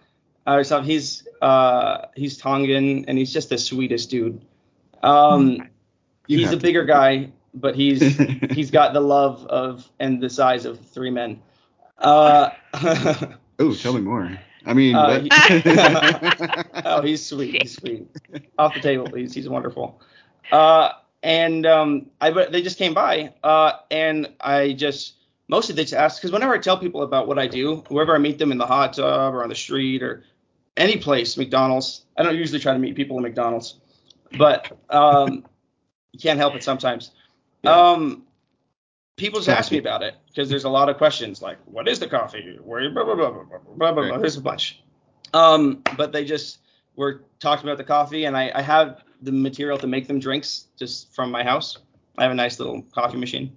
[0.47, 4.41] Uh, so he's uh, he's Tongan and he's just the sweetest dude.
[5.03, 5.65] Um, You
[6.39, 8.01] he's a bigger guy, but he's
[8.51, 11.41] he's got the love of and the size of three men.
[11.99, 12.51] Uh,
[13.59, 14.39] Oh, tell me more.
[14.67, 16.67] I mean, Uh, what?
[16.85, 17.63] oh, he's sweet.
[17.63, 18.07] He's sweet.
[18.59, 19.33] Off the table, please.
[19.35, 20.01] He's wonderful.
[20.51, 20.91] Uh,
[21.23, 25.15] and um, I but they just came by, uh, and I just
[25.49, 28.19] mostly they just asked because whenever I tell people about what I do, wherever I
[28.19, 30.25] meet them in the hot tub or on the street or
[30.77, 32.05] any place, McDonald's.
[32.17, 33.77] I don't usually try to meet people in McDonald's,
[34.37, 35.45] but um,
[36.13, 37.11] you can't help it sometimes.
[37.63, 37.71] Yeah.
[37.71, 38.25] Um,
[39.17, 41.99] people just ask me about it because there's a lot of questions like, what is
[41.99, 42.59] the coffee?
[42.63, 44.03] Where blah blah blah blah blah blah blah.
[44.03, 44.21] Right.
[44.21, 44.83] There's a bunch.
[45.35, 46.59] Um, but they just
[46.97, 50.67] were talking about the coffee, and I, I have the material to make them drinks
[50.79, 51.79] just from my house.
[52.19, 53.57] I have a nice little coffee machine.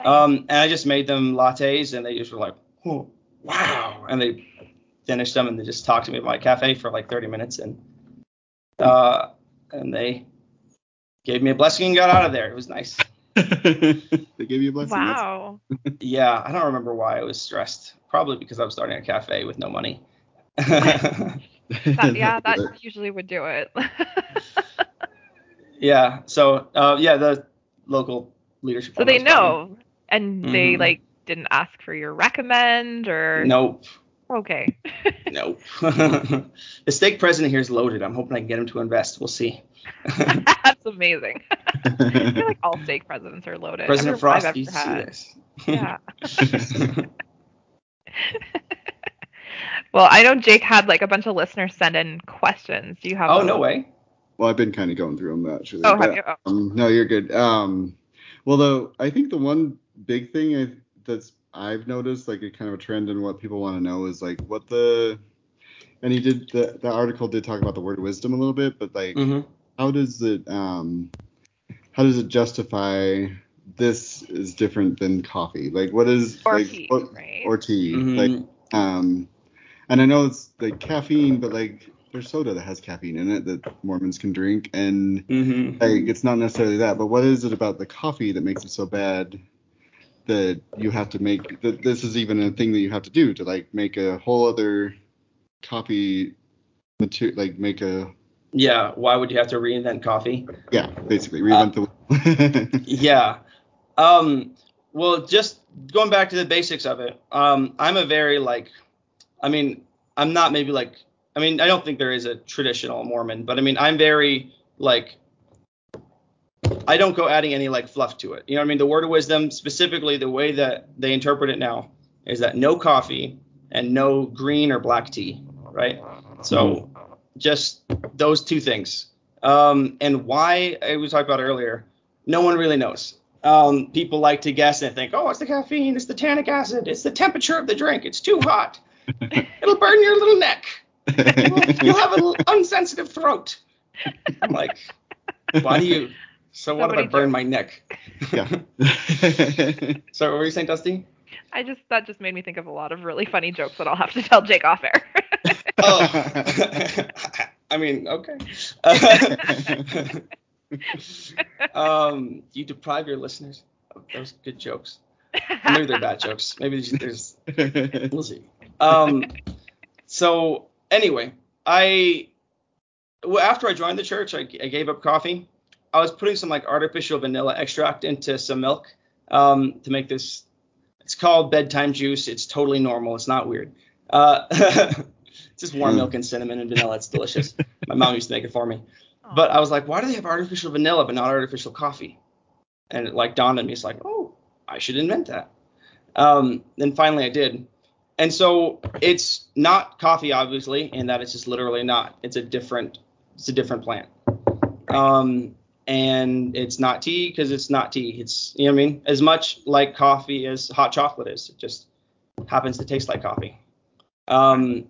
[0.00, 2.54] Um, and I just made them lattes, and they just were like,
[2.86, 3.10] oh,
[3.42, 4.06] wow.
[4.08, 4.48] And they
[5.06, 7.58] finished them, and they just talked to me about my cafe for like 30 minutes,
[7.58, 7.80] and
[8.78, 9.28] uh,
[9.70, 10.26] and they
[11.24, 12.50] gave me a blessing and got out of there.
[12.50, 12.96] It was nice.
[13.34, 14.98] they gave you a blessing.
[14.98, 15.60] Wow.
[16.00, 17.94] Yeah, I don't remember why I was stressed.
[18.10, 20.00] Probably because I was starting a cafe with no money.
[20.56, 21.40] That,
[22.14, 23.70] yeah, that usually would do it.
[25.78, 26.20] yeah.
[26.26, 27.46] So uh, yeah, the
[27.86, 28.94] local leadership.
[28.96, 29.32] so they was fine.
[29.32, 29.76] know,
[30.10, 30.78] and they Mhm.
[30.78, 33.44] like didn't ask for your recommend or.
[33.46, 33.84] Nope.
[34.30, 34.76] Okay.
[35.30, 35.60] Nope.
[35.80, 36.44] the
[36.88, 38.02] stake president here is loaded.
[38.02, 39.20] I'm hoping I can get him to invest.
[39.20, 39.62] We'll see.
[40.84, 41.42] That's amazing.
[41.84, 43.86] I feel like all stake presidents are loaded.
[43.86, 45.08] President Everyone Frost, I've you had.
[45.08, 45.34] this.
[45.66, 45.98] Yeah.
[49.92, 52.98] Well, I know Jake had like a bunch of listeners send in questions.
[53.00, 53.30] Do you have?
[53.30, 53.46] oh those?
[53.46, 53.88] no way.
[54.38, 55.82] well, I've been kind of going through them actually.
[55.84, 56.22] Oh, but, have you?
[56.26, 56.34] Oh.
[56.46, 57.30] Um, no, you're good.
[57.32, 57.96] Um,
[58.44, 60.72] well, though, I think the one big thing I,
[61.04, 64.06] that's I've noticed, like a kind of a trend in what people want to know
[64.06, 65.18] is like what the,
[66.00, 68.78] and he did the the article did talk about the word wisdom a little bit,
[68.78, 69.40] but like hmm
[69.82, 71.10] how does it um,
[71.90, 73.26] how does it justify
[73.76, 75.70] this is different than coffee?
[75.70, 77.42] Like what is Or like tea, what- right?
[77.44, 78.16] or tea Mhm.
[78.16, 78.30] like
[78.72, 79.28] um,
[79.88, 83.44] and I know it's like caffeine, but like there's soda that has caffeine in it
[83.46, 87.52] that Mormons can drink, and hmm like it's not necessarily that, but what is it
[87.52, 89.36] about the coffee that makes it so bad
[90.26, 93.10] that you have to make that this is even a thing that you have to
[93.10, 94.94] do to like make a whole other
[95.60, 96.34] coffee
[97.00, 98.08] material like make a
[98.52, 98.92] Yeah.
[98.94, 100.46] Why would you have to reinvent coffee?
[100.70, 103.38] yeah basically reinvent the Yeah.
[103.98, 104.54] Um,
[104.92, 105.60] well, just
[105.92, 108.70] going back to the basics of it, um, I'm a very like,
[109.42, 109.84] I mean,
[110.16, 110.94] I'm not maybe like,
[111.34, 114.52] I mean, I don't think there is a traditional Mormon, but I mean, I'm very
[114.78, 115.16] like,
[116.86, 118.44] I don't go adding any like fluff to it.
[118.46, 118.78] You know what I mean?
[118.78, 121.90] The word of wisdom, specifically the way that they interpret it now,
[122.26, 123.38] is that no coffee
[123.70, 126.00] and no green or black tea, right?
[126.42, 126.90] So
[127.36, 127.82] just
[128.14, 129.06] those two things.
[129.42, 131.84] Um, and why we talked about earlier,
[132.26, 133.14] no one really knows.
[133.44, 136.86] Um, people like to guess and think, oh, it's the caffeine, it's the tannic acid,
[136.86, 138.78] it's the temperature of the drink, it's too hot,
[139.20, 140.64] it'll burn your little neck,
[141.16, 143.58] you'll, you'll have an unsensitive throat.
[144.42, 144.78] I'm like,
[145.60, 146.10] why do you?
[146.52, 147.32] So what if I burn joke.
[147.32, 147.96] my neck?
[148.32, 148.46] yeah
[150.12, 151.04] so what were you saying, Dusty?
[151.52, 153.88] I just that just made me think of a lot of really funny jokes that
[153.88, 155.02] I'll have to tell Jake off air.
[155.78, 156.08] Oh,
[157.70, 158.38] I mean, okay.
[161.74, 163.62] um, you deprive your listeners
[163.94, 164.98] of those good jokes.
[165.64, 166.56] Maybe they're bad jokes.
[166.60, 168.44] Maybe there's, there's we'll see.
[168.80, 169.24] Um,
[170.06, 171.32] so anyway,
[171.64, 172.28] I
[173.24, 175.48] well, after I joined the church, I, I gave up coffee.
[175.92, 178.94] I was putting some like artificial vanilla extract into some milk
[179.30, 180.44] um, to make this.
[181.00, 182.28] It's called bedtime juice.
[182.28, 183.14] It's totally normal.
[183.16, 183.72] It's not weird.
[184.08, 184.46] Uh,
[185.62, 185.96] just warm Mm.
[185.96, 186.96] milk and cinnamon and vanilla.
[186.96, 187.54] It's delicious.
[187.88, 188.82] My mom used to make it for me.
[189.34, 192.18] But I was like, why do they have artificial vanilla but not artificial coffee?
[192.90, 194.34] And it like dawned on me, it's like, oh,
[194.68, 195.50] I should invent that.
[196.14, 197.66] Um, then finally I did.
[198.18, 202.18] And so it's not coffee, obviously, in that it's just literally not.
[202.22, 202.98] It's a different,
[203.34, 204.08] it's a different plant.
[204.90, 205.54] Um,
[205.86, 208.20] and it's not tea because it's not tea.
[208.20, 209.02] It's you know what I mean.
[209.06, 211.48] As much like coffee as hot chocolate is.
[211.48, 211.86] It just
[212.46, 213.58] happens to taste like coffee.
[214.28, 214.84] Um,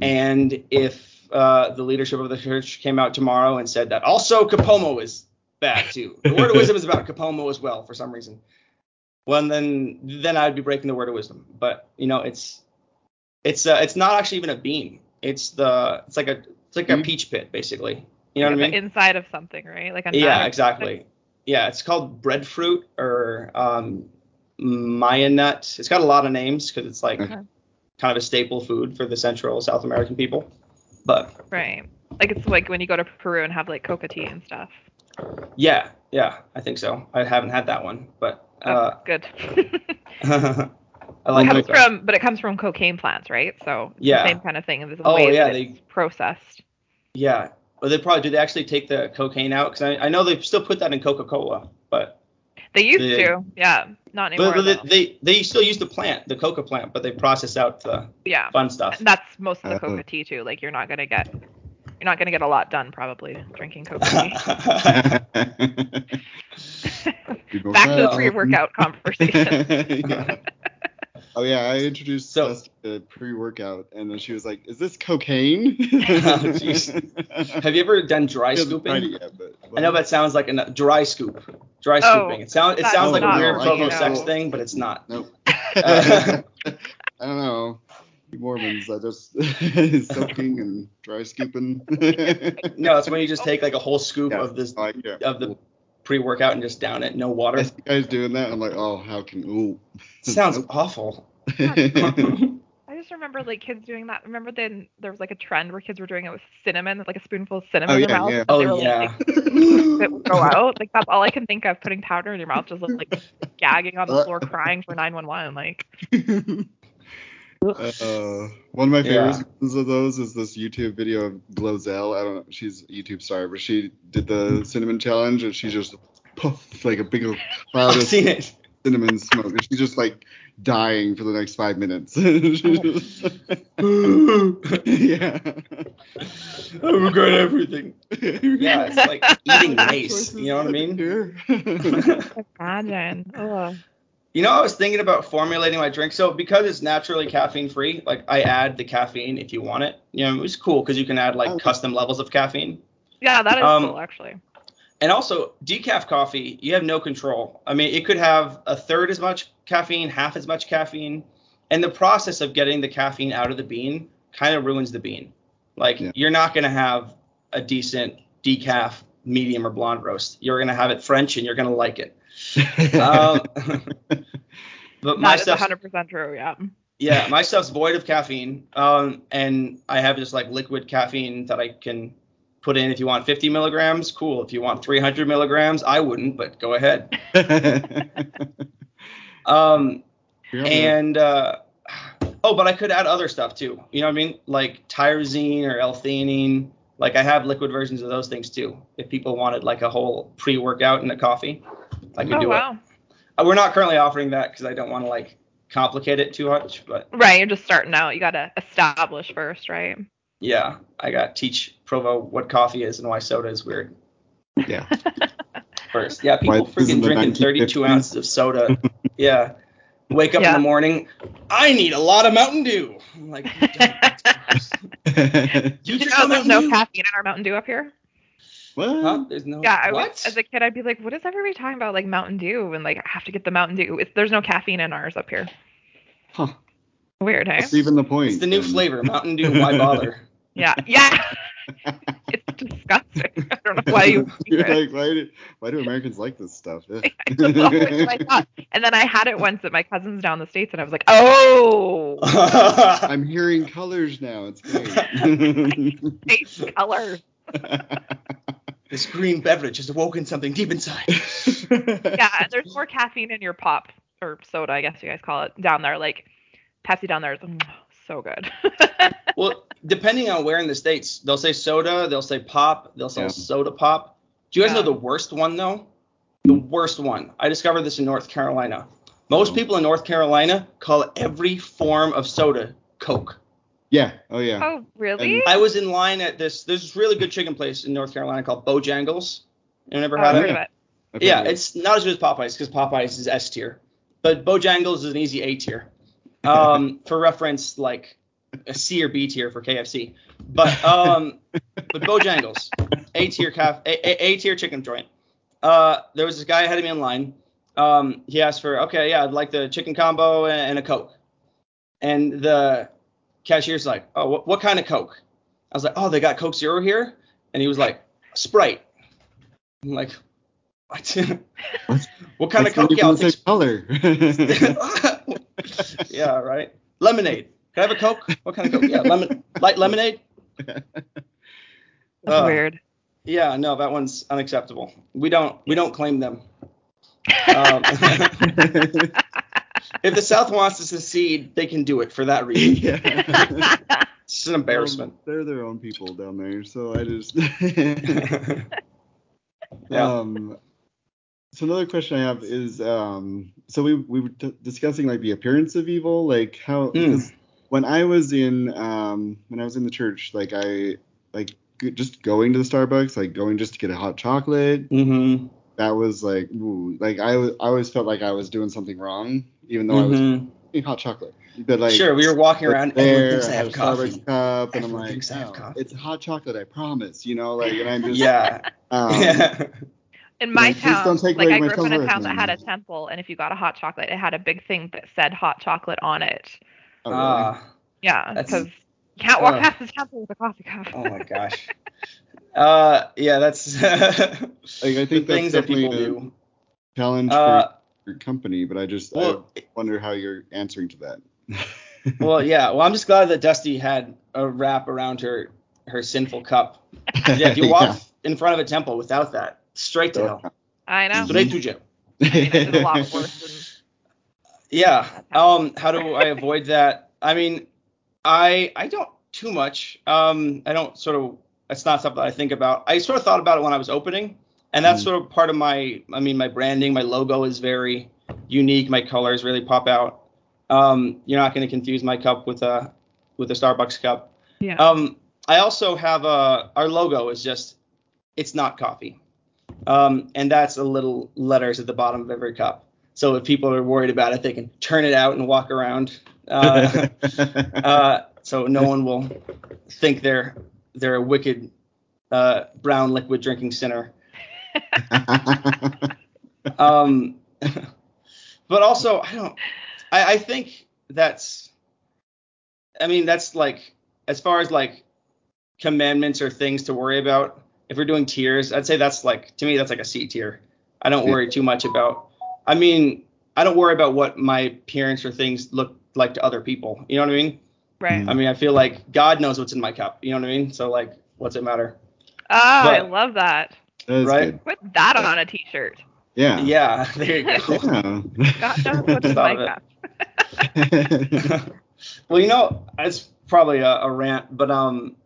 [0.00, 4.46] and if uh, the leadership of the church came out tomorrow and said that also
[4.48, 5.24] Capomo is
[5.60, 8.40] bad too, the word of wisdom is about Capomo as well for some reason.
[9.26, 11.46] Well, then then I'd be breaking the word of wisdom.
[11.58, 12.62] But you know, it's
[13.44, 15.00] it's uh, it's not actually even a bean.
[15.22, 17.04] It's the it's like a it's like a Mm.
[17.04, 18.06] peach pit basically.
[18.34, 18.74] You know what I mean?
[18.74, 19.92] inside of something, right?
[19.94, 21.06] Like a Yeah, exactly.
[21.46, 24.10] Yeah, it's called breadfruit or um,
[24.58, 25.74] Maya nut.
[25.78, 27.38] It's got a lot of names because it's like Okay.
[27.98, 30.50] Kind of a staple food for the Central South American people.
[31.04, 31.84] But Right.
[32.20, 34.70] Like it's like when you go to Peru and have like coca tea and stuff.
[35.56, 37.06] yeah, yeah, I think so.
[37.14, 39.90] I haven't had that one, but uh, That's good.
[41.26, 41.74] I it comes coca.
[41.74, 43.54] from, but it comes from cocaine plants, right?
[43.64, 44.22] So it's Yeah.
[44.22, 44.86] the same kind of thing.
[44.86, 46.62] There's a Oh, yeah, they- it's processed.
[47.14, 47.48] Yeah.
[47.80, 48.30] Well, they probably do.
[48.30, 51.00] They actually take the cocaine out because I, I know they still put that in
[51.00, 52.22] Coca Cola, but
[52.74, 54.52] They used They- to, yeah, not anymore.
[54.54, 57.56] but, but they, they they still use the plant, the coca plant, but they process
[57.56, 58.98] out the yeah, fun stuff.
[58.98, 60.42] and that's most of the Uh, coca tea too.
[60.44, 64.04] Like you're not gonna get, you're not gonna get a lot done probably drinking coca
[64.10, 64.32] tea.
[67.72, 70.38] Back to the pre-workout conversation.
[71.36, 71.42] Yeah.
[71.42, 74.96] Oh yeah, I introduced So- Jess to pre-workout, and then she was like, "Is this
[74.96, 77.42] cocaine?" Oh.
[77.62, 79.12] Have you ever done dry She hasn't tried scooping?
[79.20, 81.42] yet, but I know that sounds like a dry scoop.
[81.82, 82.40] Dry Oh, scooping.
[82.40, 84.74] It sounds it sounds like a oh, weird what provo I sex thing, but it's
[84.74, 85.08] not.
[85.08, 85.30] Nope.
[85.46, 86.42] I
[87.20, 87.80] don't know.
[88.38, 89.32] Mormons, I just
[90.14, 91.82] soaking and dry scooping.
[92.76, 94.40] No, it's when you just take like a whole scoop Yeah.
[94.40, 95.56] of this oh, I like of the
[96.06, 97.58] pre-workout and just down it, no water.
[97.58, 98.50] I see guys doing that.
[98.50, 99.44] I'm like, oh, how can?
[99.44, 99.78] Ooh.
[100.22, 101.28] Sounds awful.
[102.88, 104.24] I just remember like kids doing that.
[104.24, 107.16] Remember then there was like a trend where kids were doing it with cinnamon, like
[107.16, 108.30] a spoonful of cinnamon Oh, in their yeah, mouth.
[108.32, 108.44] yeah.
[108.48, 109.12] Oh were, yeah.
[109.98, 110.78] Like, would go out.
[110.78, 111.80] Like that's all I can think of.
[111.80, 113.12] Putting powder in your mouth, just like
[113.58, 114.24] gagging on the uh.
[114.24, 115.54] floor, crying for 911.
[115.54, 115.86] Like
[117.64, 119.42] Uh, one of my favorite Yeah.
[119.60, 122.18] ones of those is this YouTube video of GloZell.
[122.18, 125.70] I don't know, she's a YouTube star, but she did the cinnamon challenge and she
[125.70, 125.94] just
[126.36, 127.24] puffed like a big
[127.72, 129.46] cloud of cinnamon smoke.
[129.46, 130.24] And she's just like
[130.62, 132.16] dying for the next five minutes.
[134.86, 135.38] yeah.
[136.82, 137.94] I regret everything.
[138.20, 140.34] Yeah, it's like eating ice.
[140.34, 141.38] You know what I mean?
[142.60, 143.30] imagine.
[143.34, 143.76] Ugh.
[144.36, 146.12] You know, I was thinking about formulating my drink.
[146.12, 149.98] So because it's naturally caffeine free, like I add the caffeine if you want it.
[150.12, 151.58] You know, it's cool because you can add like Oh.
[151.58, 152.82] custom levels of caffeine.
[153.22, 154.34] Yeah, that is Um, cool actually.
[155.00, 157.62] And also, decaf coffee, you have no control.
[157.66, 161.24] I mean, it could have a third as much caffeine, half as much caffeine,
[161.70, 164.98] and the process of getting the caffeine out of the bean kind of ruins the
[164.98, 165.32] bean.
[165.76, 166.12] Like, Yeah.
[166.14, 167.14] you're not going to have
[167.54, 170.36] a decent decaf medium or blonde roast.
[170.42, 172.14] You're going to have it French, and you're going to like it.
[173.00, 173.40] Um,
[175.02, 176.34] but my That is stuff's 100% true.
[176.34, 176.54] Yeah.
[176.98, 181.60] yeah, my stuff's void of caffeine, um, and I have just like liquid caffeine that
[181.60, 182.14] I can
[182.62, 182.90] put in.
[182.90, 184.42] If you want 50 milligrams, cool.
[184.44, 187.18] If you want 300 milligrams, I wouldn't, but go ahead.
[189.46, 190.02] Um,
[190.52, 191.56] and uh,
[192.44, 193.80] oh, but I could add other stuff too.
[193.92, 194.38] You know what I mean?
[194.46, 196.70] Like tyrosine or L-theanine.
[196.98, 198.76] Like I have liquid versions of those things too.
[198.96, 201.62] If people wanted like a whole pre-workout in a coffee,
[202.16, 202.72] I could Oh do wow.
[202.72, 202.78] it.
[203.38, 205.36] Uh, We're not currently offering that because I don't want to like
[205.70, 208.14] complicate it too much, but Right, you're just starting out.
[208.14, 209.96] You gotta establish first, right?
[210.40, 213.94] Yeah, I got to teach Provo what coffee is and why soda is weird
[214.66, 214.86] yeah.
[215.92, 216.24] first.
[216.24, 218.76] Yeah, people this is freaking drinking 32 ounces of soda.
[219.16, 219.52] yeah.
[220.08, 221.08] Wake up in the morning,
[221.50, 222.96] I need a lot of Mountain Dew.
[223.16, 223.94] I'm like, you don't.
[225.04, 226.70] you Did you drink know a there's no Dew?
[226.70, 227.92] caffeine in our Mountain Dew up here?
[228.76, 228.88] What?
[228.88, 229.24] Huh?
[229.28, 229.62] There's no.
[229.62, 230.12] Yeah, I what?
[230.12, 231.94] was, as a kid, I'd be like, "What is everybody talking about?
[231.94, 233.98] Like Mountain Dew?" And like, I have to get the Mountain Dew.
[233.98, 235.48] It's, there's no caffeine in ours up here.
[236.34, 236.48] Huh.
[237.22, 237.54] Weird, eh?
[237.54, 237.60] hey?
[237.60, 238.32] That's even the point.
[238.32, 238.70] it's the new then.
[238.70, 239.60] flavor, Mountain Dew.
[239.60, 240.20] Why bother?
[240.58, 241.22] Yeah, yeah.
[242.32, 243.46] it's disgusting.
[243.50, 244.26] I don't know why you.
[244.46, 246.84] You're like, why do, why do Americans like this stuff?
[246.88, 248.46] That's always what I.
[248.72, 250.92] And then I had it once at my cousin's down the states, and I was
[250.92, 254.46] like, "Oh, I'm hearing colors now.
[254.46, 256.26] It's great.
[256.26, 257.18] taste color."
[258.90, 261.04] This green beverage has awoken something deep inside.
[261.70, 263.88] Yeah, there's more caffeine in your pop
[264.22, 265.98] or soda, I guess you guys call it, down there.
[265.98, 266.26] Like
[266.86, 267.60] Pepsi down there is mm,
[268.06, 268.50] so good.
[269.36, 273.22] Well, depending on where in the states, they'll say soda, they'll say pop, they'll say
[273.22, 273.28] Yeah.
[273.28, 274.16] soda pop.
[274.50, 274.80] Do you guys Yeah.
[274.80, 275.86] know the worst one though?
[276.44, 277.32] The worst one.
[277.38, 278.86] I discovered this in North Carolina.
[279.28, 279.54] Most Oh.
[279.54, 283.38] people in North Carolina call every form of soda Coke.
[283.90, 284.12] Yeah.
[284.30, 284.60] Oh yeah.
[284.62, 285.42] oh, really?
[285.46, 286.64] I was in line at this.
[286.64, 289.40] There's this really good chicken place in North Carolina called Bojangles.
[289.90, 290.50] You never Oh, had I've it?
[290.50, 290.68] of it.
[291.14, 291.50] I've Yeah, heard of it.
[291.52, 293.80] it's not as good as Popeyes because Popeyes is S tier,
[294.22, 295.88] but Bojangles is an easy A tier.
[296.44, 298.18] Um, for reference, like
[298.66, 300.14] a C or B tier for KFC,
[300.54, 301.38] but um,
[301.92, 302.70] but Bojangles,
[303.14, 305.06] A tier calf, A, A, A tier chicken joint.
[305.62, 307.34] Uh, there was this guy ahead of me in line.
[307.76, 311.12] Um, he asked for okay, yeah, I'd like the chicken combo and, and a Coke,
[312.00, 312.88] and the
[313.46, 315.22] cashier's like, oh, what, what kind of Coke?
[315.72, 317.14] I was like, oh, they got Coke Zero here,
[317.54, 318.02] and he was like,
[318.34, 318.82] Sprite.
[319.82, 320.10] I'm like,
[320.88, 321.16] what?
[321.86, 322.06] What?
[322.36, 322.92] what kind of That's not Coke?
[322.92, 323.86] even Yeah, I'll the same take color.
[326.10, 326.72] yeah, right.
[327.00, 327.48] Lemonade.
[327.74, 328.26] Can I have a Coke?
[328.42, 328.90] What kind of Coke?
[328.90, 330.20] Yeah, lemon, light lemonade.
[330.56, 330.82] That's
[332.26, 332.80] Uh, weird.
[333.24, 334.92] Yeah, no, that one's unacceptable.
[335.12, 336.40] We don't we don't claim them.
[337.48, 337.82] Um,
[340.02, 342.76] if the South wants to secede, they can do it for that reason.
[343.04, 343.76] yeah.
[344.28, 345.12] It's an embarrassment.
[345.12, 347.36] Um, they're their own people down there, so I just.
[349.90, 350.18] Yeah.
[350.18, 350.58] Um,
[351.52, 355.30] so another question I have is, um, so we we were t- discussing like the
[355.30, 357.12] appearance of evil, like how Mm.
[357.12, 357.32] 'cause
[357.68, 360.96] when I was in um when I was in the church, like I
[361.32, 364.90] like g- just going to the Starbucks, like going just to get a hot chocolate,
[364.90, 365.46] mm-hmm.
[365.76, 368.98] that was like ooh, like I was I always felt like I was doing something
[368.98, 370.50] wrong, even though I was Mhm.
[370.72, 371.34] eating hot chocolate.
[371.58, 372.92] But like sure, we were walking around.
[372.94, 374.20] there, Everyone thinks I I have coffee.
[374.26, 377.34] Cup, and I'm like, thinks I have "Oh, coffee." it's hot chocolate, I promise, you
[377.34, 378.60] know, like, and I'm just, Yeah.
[378.90, 379.40] um,
[380.40, 382.06] In my Like, please town, don't take like away I my grew up in a
[382.06, 384.38] town that had a temple, and if you got a hot chocolate, it had a
[384.38, 386.58] big thing that said hot chocolate on it.
[387.06, 387.42] oh, really?
[387.42, 388.66] Ah, Yeah, because
[389.16, 389.62] you can't walk Ugh.
[389.62, 390.86] past the temple with a coffee cup.
[390.94, 391.70] oh my gosh.
[392.54, 396.32] Uh, yeah, that's like I the think that's things that definitely people a do.
[396.96, 397.75] challenge Uh, for
[398.06, 401.66] your company, but I just well, I wonder how you're answering to that.
[402.20, 402.70] well, yeah.
[402.70, 405.50] Well, I'm just glad that Dusty had a wrap around her
[405.88, 406.86] her sinful cup.
[407.28, 410.52] Yeah, if you walk in front of a temple without that, straight to hell.
[410.86, 411.26] I know.
[411.26, 411.80] Straight to jail.
[412.22, 413.82] I mean, I lot worse
[414.70, 415.08] Yeah.
[415.32, 417.10] Um, how do I avoid that?
[417.20, 417.66] I mean,
[418.24, 419.98] I I don't too much.
[420.06, 421.38] Um, I don't sort of.
[421.68, 422.84] It's not something I think about.
[422.86, 424.38] I sort of thought about it when I was opening,
[424.72, 425.04] and that's Mhm.
[425.04, 426.02] sort of part of my.
[426.12, 428.08] I mean, my branding, my logo is very
[428.48, 428.88] unique.
[428.90, 430.20] My colors really pop out.
[430.68, 432.92] Um, you're not going to confuse my cup with a
[433.36, 434.32] with a Starbucks cup.
[434.60, 434.76] Yeah.
[434.76, 435.16] Um,
[435.48, 437.76] I also have a our logo is just
[438.36, 439.18] it's not coffee,
[439.86, 442.84] um, and that's a little letters at the bottom of every cup.
[443.14, 446.18] So if people are worried about it, they can turn it out and walk around.
[446.48, 447.08] Uh,
[447.74, 449.28] uh, so no one will
[449.90, 450.54] think they're
[450.94, 451.70] they're a wicked
[452.32, 454.12] uh, brown liquid drinking sinner.
[456.78, 457.36] Um,
[458.68, 459.58] but also I don't.
[460.12, 461.70] I, I think that's.
[463.00, 463.92] I mean that's like
[464.26, 465.04] as far as like
[465.80, 467.62] commandments or things to worry about.
[467.88, 470.60] If we're doing tiers, I'd say that's like to me that's like a C tier.
[471.02, 472.30] I don't worry too much about.
[472.66, 473.22] I mean,
[473.56, 477.04] I don't worry about what my appearance or things look like to other people.
[477.08, 477.60] You know what I mean?
[478.00, 478.28] right.
[478.28, 480.18] I mean, I feel like God knows what's in my cup.
[480.22, 480.72] You know what I mean?
[480.72, 481.96] So like, what's it matter?
[482.50, 483.76] Oh, I love that.
[484.06, 484.50] That is Right?
[484.52, 484.64] good.
[484.64, 486.00] Put that on a t-shirt.
[486.34, 486.60] Yeah.
[486.60, 487.78] Yeah, there you go.
[487.82, 488.22] Yeah.
[488.60, 489.80] God knows what's in Thought my of
[490.80, 491.48] it.
[491.48, 491.72] cup.
[492.28, 495.16] well, you know, it's probably a, a rant, but um,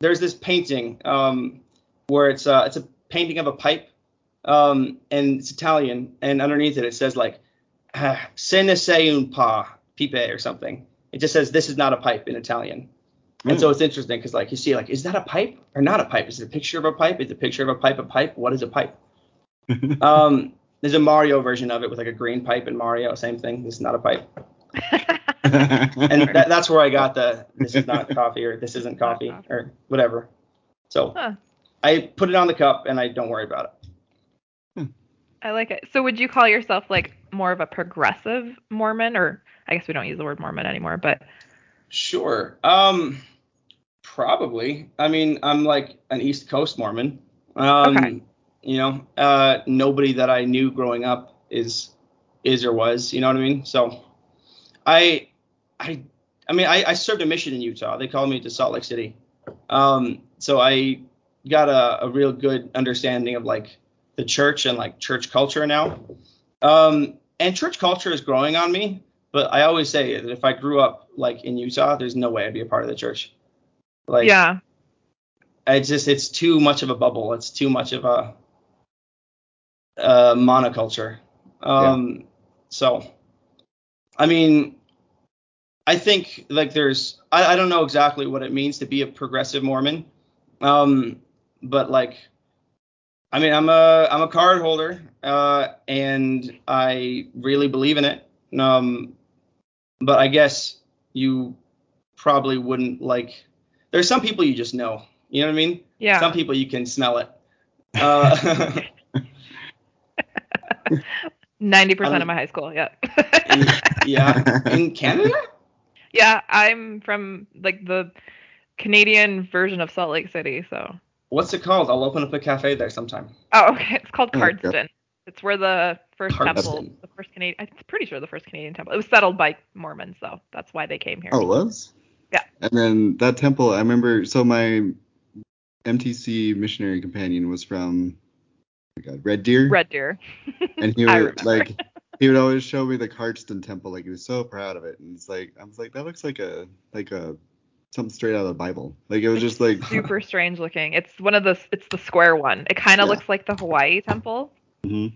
[0.00, 1.60] there's this painting um
[2.08, 3.88] where it's uh it's a painting of a pipe,
[4.44, 7.38] um, and it's Italian, and underneath it it says like,
[7.94, 10.86] ah, "Se ne sei un pa pipe" or something.
[11.12, 12.88] It just says this is not a pipe in Italian.
[13.44, 16.00] And so it's interesting because like you see like is that a pipe or not
[16.00, 16.28] a pipe?
[16.28, 17.20] Is it a picture of a pipe?
[17.20, 18.36] Is it a picture of a pipe a pipe?
[18.38, 18.96] What is a pipe?
[20.00, 23.38] Um, there's a Mario version of it with like a green pipe in Mario, same
[23.38, 23.62] thing.
[23.62, 24.28] This is not a pipe.
[25.44, 29.30] And that, that's where I got the this is not coffee or this isn't coffee
[29.30, 29.46] coffee.
[29.50, 30.28] or whatever.
[30.88, 31.32] So Huh.
[31.82, 33.74] I put it on the cup and I don't worry about
[34.76, 34.88] it.
[35.42, 35.88] I like it.
[35.92, 39.94] So would you call yourself like more of a progressive Mormon or I guess we
[39.94, 41.22] don't use the word Mormon anymore, but
[41.88, 42.56] Sure.
[42.64, 43.18] Um,
[44.14, 44.90] probably.
[44.98, 47.18] I mean, I'm like an East Coast Mormon.
[47.56, 48.22] Um, Okay.
[48.62, 51.90] You know, uh, nobody that I knew growing up is
[52.44, 53.12] is or was.
[53.12, 53.64] You know what I mean?
[53.64, 54.04] So,
[54.86, 55.28] I,
[55.80, 56.02] I,
[56.48, 57.96] I mean, I, I served a mission in Utah.
[57.96, 59.16] They called me to Salt Lake City.
[59.68, 61.00] Um, so I
[61.48, 63.78] got a, a real good understanding of like
[64.16, 65.98] the church and like church culture now.
[66.60, 69.02] Um, and church culture is growing on me.
[69.32, 72.46] But I always say that if I grew up like in Utah, there's no way
[72.46, 73.32] I'd be a part of the church.
[74.06, 74.58] Like, yeah.
[75.66, 77.32] I just it's too much of a bubble.
[77.34, 78.34] It's too much of a,
[79.96, 81.18] a monoculture.
[81.62, 82.24] Um,
[82.68, 83.06] so,
[84.18, 84.76] I mean,
[85.86, 89.06] I think like there's I, I don't know exactly what it means to be a
[89.06, 90.04] progressive Mormon,
[90.60, 91.20] um,
[91.62, 92.18] but like,
[93.30, 98.26] I mean, I'm a I'm a card holder, uh, and I really believe in it.
[98.58, 99.14] Um,
[100.00, 100.76] but I guess
[101.12, 101.56] you
[102.16, 103.44] probably wouldn't like.
[103.92, 105.02] There's some people you just know.
[105.30, 105.80] You know what I mean?
[105.98, 106.18] Yeah.
[106.20, 107.30] Some people you can smell it.
[107.94, 108.80] Uh,
[111.60, 112.88] Ninety I percent of my high school, yeah.
[114.04, 114.60] yeah.
[114.70, 115.30] In Canada?
[116.12, 118.10] yeah, I'm from like the
[118.78, 120.96] Canadian version of Salt Lake City, so
[121.28, 121.88] What's it called?
[121.88, 123.28] I'll open up a cafe there sometime.
[123.52, 123.94] Oh, okay.
[124.02, 124.38] It's called Oh.
[124.38, 124.88] Cardston.
[125.26, 126.72] It's where the first Harvested.
[126.74, 127.54] temple, the first Canadian.
[127.60, 128.92] I'm pretty sure the first Canadian temple.
[128.92, 130.40] It was settled by Mormons, though.
[130.52, 131.30] That's why they came here.
[131.32, 131.92] Oh, it was?
[132.62, 132.68] Yeah.
[132.68, 134.90] And then that temple, I remember, so my
[135.84, 139.68] MTC missionary companion was from, oh my God, Red Deer.
[139.68, 140.18] Red Deer.
[140.78, 141.80] And he would, like,
[142.18, 143.92] he would always show me the Cardston temple.
[143.92, 144.98] Like, he was so proud of it.
[144.98, 147.36] And it's like, I was like, that looks like a, like a,
[147.94, 148.96] something straight out of the Bible.
[149.08, 150.92] Like, it was just like, Super strange looking.
[150.94, 151.56] It's one of the.
[151.70, 152.66] It's the square one.
[152.68, 153.10] It kind of Yeah.
[153.14, 154.52] looks like the Hawaii temple.
[154.84, 155.12] mhm.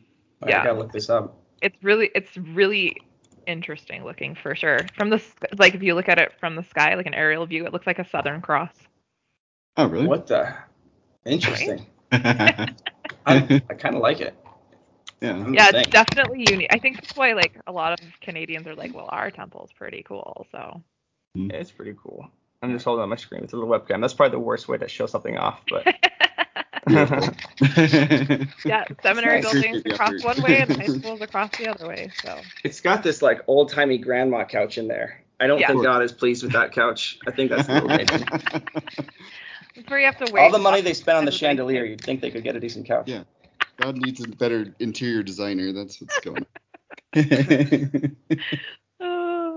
[0.46, 0.60] Yeah.
[0.60, 1.36] I gotta look this up.
[1.62, 2.10] It's really.
[2.14, 3.00] It's really
[3.46, 4.80] interesting looking for sure.
[4.96, 5.22] From the
[5.58, 7.86] like, if you look at it from the sky, like an aerial view, it looks
[7.86, 8.74] like a Southern Cross.
[9.76, 10.06] oh, really?
[10.06, 10.54] What the?
[11.24, 11.86] Interesting.
[12.12, 12.66] yeah.
[13.26, 14.34] I, I kind of like it.
[15.22, 16.68] I'm Yeah, it's definitely unique.
[16.70, 20.04] I think that's why like a lot of Canadians are like, well, our temple's pretty
[20.06, 20.46] cool.
[20.52, 20.82] So
[21.34, 21.50] hmm.
[21.50, 22.28] It's pretty cool.
[22.62, 24.00] I'm just holding on my screen It's a little webcam.
[24.00, 26.62] That's probably the worst way to show something off, but Beautiful.
[26.88, 32.10] yeah, seminary buildings across one way and high schools across the other way.
[32.22, 35.20] So it's got this like old timey grandma couch in there.
[35.40, 35.68] I don't Yeah.
[35.68, 37.18] think God is pleased with that couch.
[37.26, 38.28] I think that's a little dated.
[39.88, 40.42] where you have to wait.
[40.42, 42.86] All the money they spent on the chandelier, you'd think they could get a decent
[42.86, 43.08] couch.
[43.08, 43.24] Yeah.
[43.78, 45.72] God needs a better interior designer.
[45.72, 46.46] That's what's going
[47.14, 48.16] on.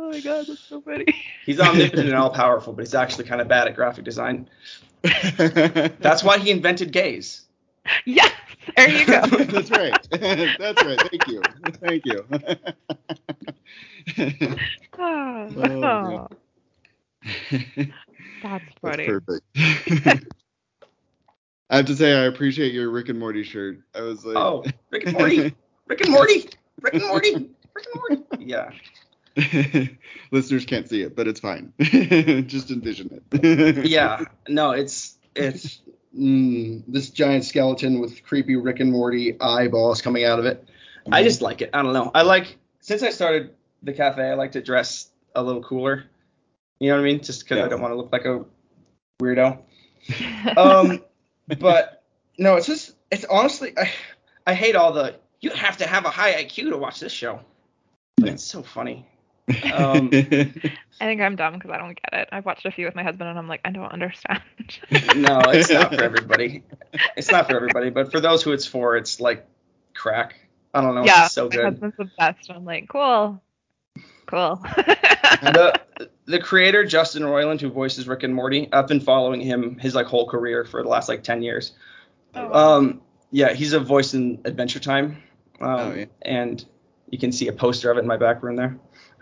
[0.10, 1.06] Oh my god, that's so funny.
[1.46, 4.50] He's omnipotent and all powerful, but he's actually kind of bad at graphic design.
[5.04, 7.44] That's why he invented gays.
[8.06, 8.32] yes,
[8.76, 9.22] there you go.
[9.28, 10.08] That's right.
[10.12, 11.00] That's right.
[11.12, 11.44] Thank you.
[11.80, 12.26] Thank you.
[14.98, 16.28] Oh, Oh,
[18.42, 19.46] that's That's perfect.
[21.70, 23.80] I have to say I appreciate your Rick and Morty shirt.
[23.94, 25.54] I was like, Oh, Rick and Morty.
[25.88, 26.50] Rick and Morty.
[26.82, 27.34] Rick and Morty.
[27.76, 28.24] Rick and Morty.
[28.40, 28.72] Yeah.
[30.32, 31.74] Listeners can't see it, but it's fine.
[31.80, 33.86] Just envision it.
[33.88, 34.26] Yeah.
[34.48, 35.82] No, it's it's
[36.18, 40.68] mm, this giant skeleton with creepy Rick and Morty eyeballs coming out of it.
[41.12, 41.72] I just like it.
[41.74, 42.12] I don't know.
[42.14, 43.52] I like since I started
[43.84, 46.04] the cafe, I like to dress a little cooler.
[46.80, 47.22] You know what I mean?
[47.22, 48.46] Just because I don't want to look like a
[49.22, 49.60] weirdo.
[50.58, 51.04] um,
[51.60, 52.04] but
[52.38, 53.92] no, it's just it's honestly I
[54.46, 57.40] I hate all the you have to have a high IQ to watch this show.
[58.18, 58.34] But Yeah.
[58.34, 59.08] it's so funny.
[59.74, 62.30] Um, I think I'm dumb because I don't get it.
[62.32, 64.42] I've watched a few with my husband and I'm like, I don't understand.
[65.16, 66.64] no, it's not for everybody.
[67.16, 69.46] It's not for everybody, but for those who it's for, it's like
[69.96, 70.36] crack.
[70.74, 71.06] I don't know.
[71.06, 71.66] yeah, it's so my good.
[71.66, 72.52] husband's obsessed.
[72.52, 73.42] I'm like, cool,
[74.28, 74.60] cool.
[74.64, 75.80] the
[76.26, 80.06] the creator Justin Roiland, who voices Rick and Morty, I've been following him his like
[80.06, 81.72] whole career for the last like ten years.
[82.36, 82.78] Oh, wow.
[82.78, 85.24] Um, yeah, he's a voice in Adventure Time.
[85.60, 86.06] Um, Oh, yeah.
[86.22, 86.64] And
[87.10, 88.78] you can see a poster of it in my back room there.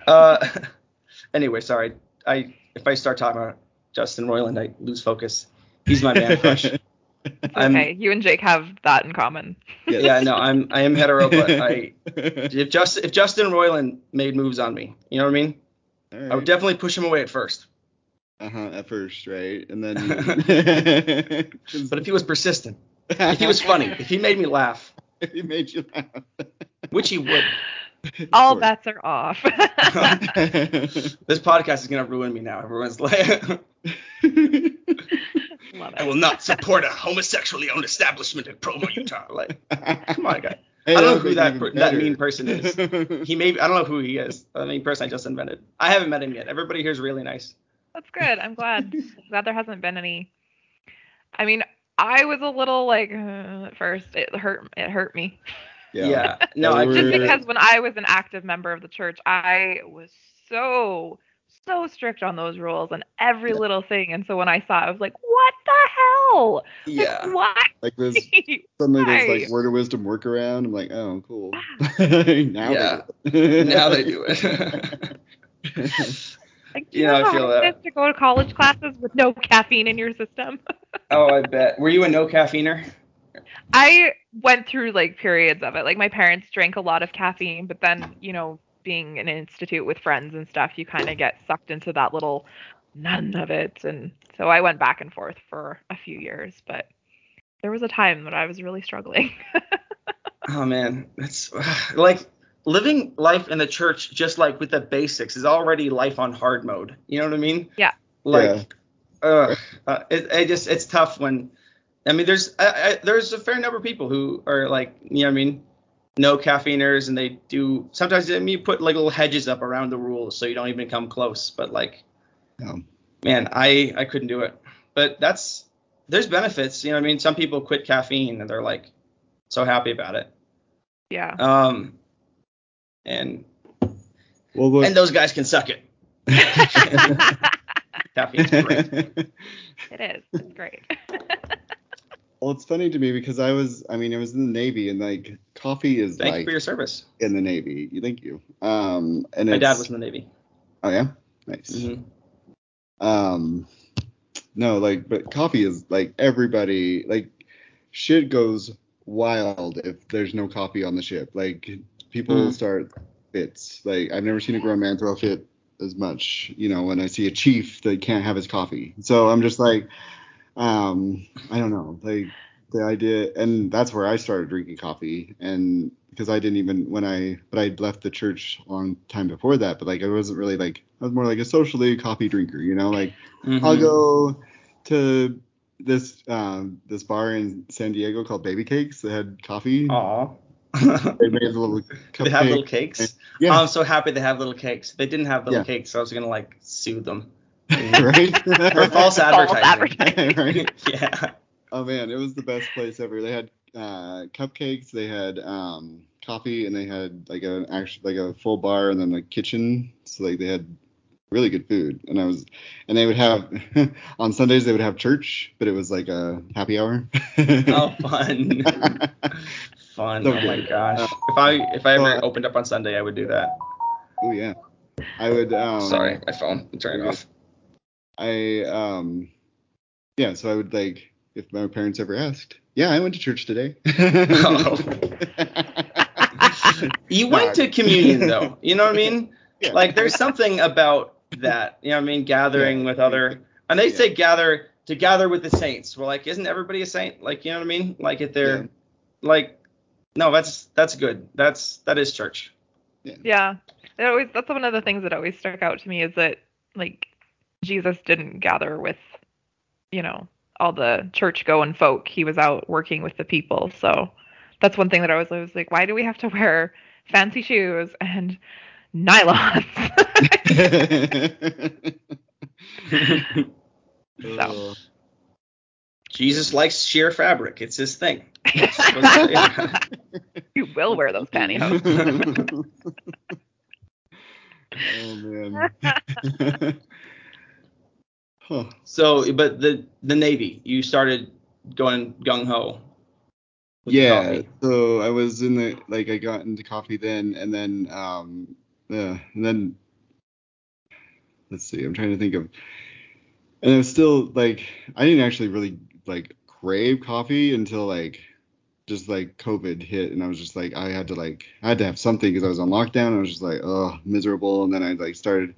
[0.07, 0.47] Uh,
[1.33, 1.93] anyway, sorry.
[2.25, 3.57] I if I start talking about
[3.93, 5.47] Justin Roiland, I lose focus.
[5.85, 6.65] He's my man crush.
[7.57, 7.91] Okay.
[7.99, 9.57] You and Jake have that in common.
[9.85, 14.33] yeah, yeah, no, I'm I am hetero, but I if just if Justin Roiland made
[14.33, 15.55] moves on me, you know what I mean?
[16.13, 17.65] All I would definitely push him away at first.
[18.39, 19.69] uh-huh, at first, right?
[19.69, 19.95] And then
[21.89, 22.77] But if he was persistent,
[23.09, 26.05] if he was funny, if he made me laugh, if he made you laugh.
[26.91, 27.43] which he would,
[28.33, 28.61] All course.
[28.61, 29.41] bets are off.
[29.43, 32.59] this podcast is gonna ruin me now.
[32.59, 33.47] Everyone's like,
[35.73, 39.25] Love I will not support a homosexually owned establishment in Provo, Utah.
[39.29, 39.59] Like,
[40.07, 40.59] come on, guy.
[40.85, 42.75] Hey, I don't know who that per- that mean person is.
[43.27, 44.45] He may be, I don't know who he is.
[44.53, 45.61] The mean, person I just invented.
[45.79, 46.47] I haven't met him yet.
[46.47, 47.55] Everybody here is really nice.
[47.93, 48.39] That's good.
[48.39, 48.95] I'm glad.
[49.29, 50.31] glad there hasn't been any.
[51.37, 51.63] I mean,
[51.97, 54.05] I was a little like uh, at first.
[54.15, 54.69] It hurt.
[54.77, 55.39] It hurt me.
[55.93, 56.37] Yeah.
[56.55, 59.79] No, Yeah, I Just because when I was an active member of the church, I
[59.85, 60.09] was
[60.49, 61.19] so
[61.65, 64.13] so strict on those rules and every little thing.
[64.13, 66.55] And so when I saw, it, I was like, "What the hell?
[66.55, 67.27] Like, yeah.
[67.27, 68.15] what?" Like this
[68.81, 70.65] suddenly there's like word of wisdom workaround.
[70.65, 71.51] I'm like, oh, cool.
[71.99, 73.01] now Yeah.
[73.23, 73.67] they do it.
[73.67, 75.19] now they do it.
[76.73, 77.77] Like, do You you know, know, I feel how hard it that.
[77.77, 80.59] is to go to college classes with no caffeine in your system?
[81.11, 81.79] oh, I bet.
[81.79, 82.85] Were you a no caffeiner?
[83.73, 85.83] I went through like periods of it.
[85.83, 89.37] Like my parents drank a lot of caffeine, but then, you know, being in an
[89.37, 92.45] institute with friends and stuff, you kind of get sucked into that little
[92.95, 93.83] none of it.
[93.83, 96.87] And so I went back and forth for a few years, but
[97.61, 99.33] there was a time that I was really struggling.
[100.49, 101.51] Oh man, it's
[101.95, 102.25] like
[102.65, 106.65] living life in the church just like with the basics is already life on hard
[106.65, 106.95] mode.
[107.07, 107.69] You know what I mean?
[107.77, 107.93] Yeah.
[108.23, 108.73] Like,
[109.21, 111.49] ugh, uh, it, it just it's tough when,
[112.07, 115.23] I mean, there's I, I, there's a fair number of people who are like, you
[115.23, 115.63] know what I mean,
[116.17, 119.89] no caffeiners, and they do sometimes I mean, you put like little hedges up around
[119.91, 121.49] the rules so you don't even come close.
[121.51, 122.03] But like,
[122.59, 122.75] Yeah.
[123.23, 124.59] man, I I couldn't do it.
[124.93, 125.65] But that's
[126.09, 126.83] there's benefits.
[126.83, 127.19] You know what I mean?
[127.19, 128.85] Some people quit caffeine and they're like
[129.49, 130.31] so happy about it.
[131.09, 131.35] yeah.
[131.37, 131.93] Um,
[133.05, 133.43] and
[134.55, 135.81] Well, what, and those guys can suck it.
[138.15, 139.31] Caffeine's great.
[139.91, 140.23] It is.
[140.33, 140.81] It's great.
[142.39, 144.89] Well, it's funny to me because I was, I mean, I was in the Navy
[144.89, 147.05] and like coffee is Thank you like for your service.
[147.19, 147.89] in the Navy.
[148.01, 148.41] Thank you.
[148.61, 150.27] Um, and My dad was in the Navy.
[150.83, 151.07] Oh yeah,
[151.47, 151.71] nice.
[151.71, 152.03] Mhm.
[152.99, 153.67] Um,
[154.55, 157.29] no, like, but coffee is like everybody, like,
[157.91, 158.71] shit goes
[159.05, 161.29] wild if there's no coffee on the ship.
[161.33, 161.69] Like,
[162.11, 162.53] people Mm.
[162.53, 162.91] start
[163.31, 163.81] fits.
[163.85, 165.45] Like, I've never seen a grown man throw a fit
[165.79, 168.95] as much, you know, when I see a chief that can't have his coffee.
[168.99, 169.87] So I'm just like,
[170.57, 172.25] um, I don't know, like
[172.71, 177.05] the idea, and that's where I started drinking coffee, and because I didn't even when
[177.05, 180.39] I, but I'd left the church a long time before that, but like I wasn't
[180.39, 183.13] really like I was more like a socially coffee drinker, you know, like
[183.45, 183.63] Mhm.
[183.63, 184.43] I'll go
[184.85, 185.39] to
[185.79, 189.01] this um this bar in San Diego called Baby Cakes.
[189.01, 189.87] They had coffee.
[189.89, 190.27] Aw.
[191.19, 192.17] They made a little cupcake.
[192.23, 193.15] they have little cakes.
[193.39, 194.93] Yeah, Oh, I'm so happy they have little cakes.
[194.93, 195.65] They didn't have little Yeah.
[195.65, 197.31] cakes, so I was gonna like sue them
[198.01, 198.35] right.
[198.73, 199.63] for false advertising.
[199.63, 200.35] advertising.
[200.37, 200.71] right.
[200.87, 201.31] yeah.
[201.71, 203.21] Oh man, it was the best place ever.
[203.21, 208.15] They had uh, cupcakes, they had um, coffee, and they had like an actual like
[208.15, 209.91] a full bar and then a kitchen.
[210.05, 210.65] So like they had
[211.29, 211.99] really good food.
[212.07, 212.45] And I was,
[212.87, 213.49] and they would have
[214.19, 217.07] on Sundays they would have church, but it was like a happy hour.
[217.37, 218.63] Oh, fun.
[219.97, 220.23] Fun.
[220.23, 220.99] So oh my gosh.
[220.99, 223.57] Uh, if I if I ever well, opened up on Sunday, I would do that.
[224.23, 224.53] oh yeah,
[225.19, 225.51] I would.
[225.53, 226.69] Um, Sorry, my phone.
[226.79, 227.25] Turning it off.
[228.17, 229.29] I um
[230.17, 233.45] yeah, so I would like if my parents ever asked, yeah, I went to church
[233.45, 233.75] today.
[233.99, 234.77] Oh.
[237.09, 238.57] You went to communion though.
[238.61, 239.29] You know what I mean?
[239.59, 239.71] Yeah.
[239.71, 241.79] Like there's something about that.
[241.81, 242.25] You know what I mean?
[242.25, 242.85] Gathering Yeah.
[242.85, 243.95] with other and they Yeah.
[243.95, 245.97] say gather to gather with the saints.
[245.97, 247.23] We're like, isn't everybody a saint?
[247.23, 247.95] Like, you know what I mean?
[247.97, 248.67] Like if they're Yeah.
[249.23, 249.59] like
[250.15, 251.27] no, that's that's good.
[251.33, 252.53] That's that is church.
[253.03, 253.55] Yeah.
[253.97, 256.37] It always that's one of the things that always stuck out to me is that
[256.75, 257.07] like
[257.63, 258.97] Jesus didn't gather with,
[259.91, 260.27] you know,
[260.59, 262.07] all the church going folk.
[262.07, 263.71] He was out working with the people.
[263.79, 264.11] So
[264.61, 266.73] that's one thing that I was always like, why do we have to wear
[267.11, 268.37] fancy shoes and
[268.95, 269.65] nylons?
[274.23, 274.73] Oh,
[276.09, 277.61] Jesus likes sheer fabric.
[277.61, 278.25] It's his thing.
[279.29, 279.79] Yeah.
[280.55, 281.83] you will wear those pantyhose.
[285.01, 285.69] oh man.
[288.47, 288.65] Huh.
[288.83, 291.31] So, but the the Navy, you started
[291.75, 292.79] going gung ho.
[293.85, 298.55] Yeah, so I was in the like I got into coffee then and then um
[298.89, 299.75] yeah, and then
[301.49, 302.49] let's see, I'm trying to think of
[303.61, 308.19] and I was still like I didn't actually really like crave coffee until like
[308.87, 311.77] just like COVID hit and I was just like I had to like I had
[311.79, 313.15] to have something because I was on lockdown.
[313.15, 315.55] I was just like oh miserable and then I like started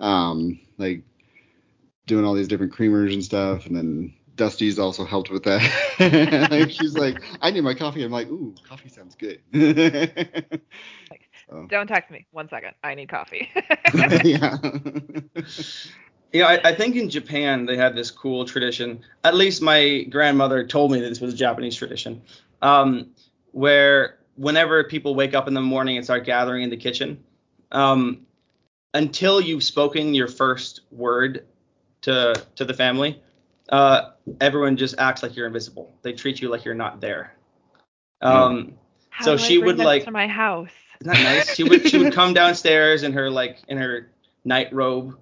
[0.00, 1.02] um like
[2.06, 5.60] doing all these different creamers and stuff and then Dusty's also helped with that.
[6.50, 8.02] like she's like I need my coffee.
[8.02, 9.40] I'm like ooh coffee sounds good.
[11.48, 12.26] so, Don't text me.
[12.30, 12.72] One second.
[12.82, 13.50] I need coffee.
[14.24, 14.56] yeah.
[16.32, 19.02] Yeah, I, I think in Japan they have this cool tradition.
[19.22, 22.22] At least my grandmother told me that this was a Japanese tradition,
[22.62, 23.10] um,
[23.50, 27.22] where whenever people wake up in the morning and start gathering in the kitchen,
[27.70, 28.26] um,
[28.94, 31.46] until you've spoken your first word
[32.02, 33.20] to to the family,
[33.68, 35.92] uh, everyone just acts like you're invisible.
[36.02, 37.34] They treat you like you're not there.
[38.20, 38.74] Um,
[39.10, 40.70] How So do I she bring would, like- to my house.
[41.00, 41.54] Isn't that nice?
[41.56, 44.12] She would she would come downstairs in her like in her
[44.44, 45.18] night robe.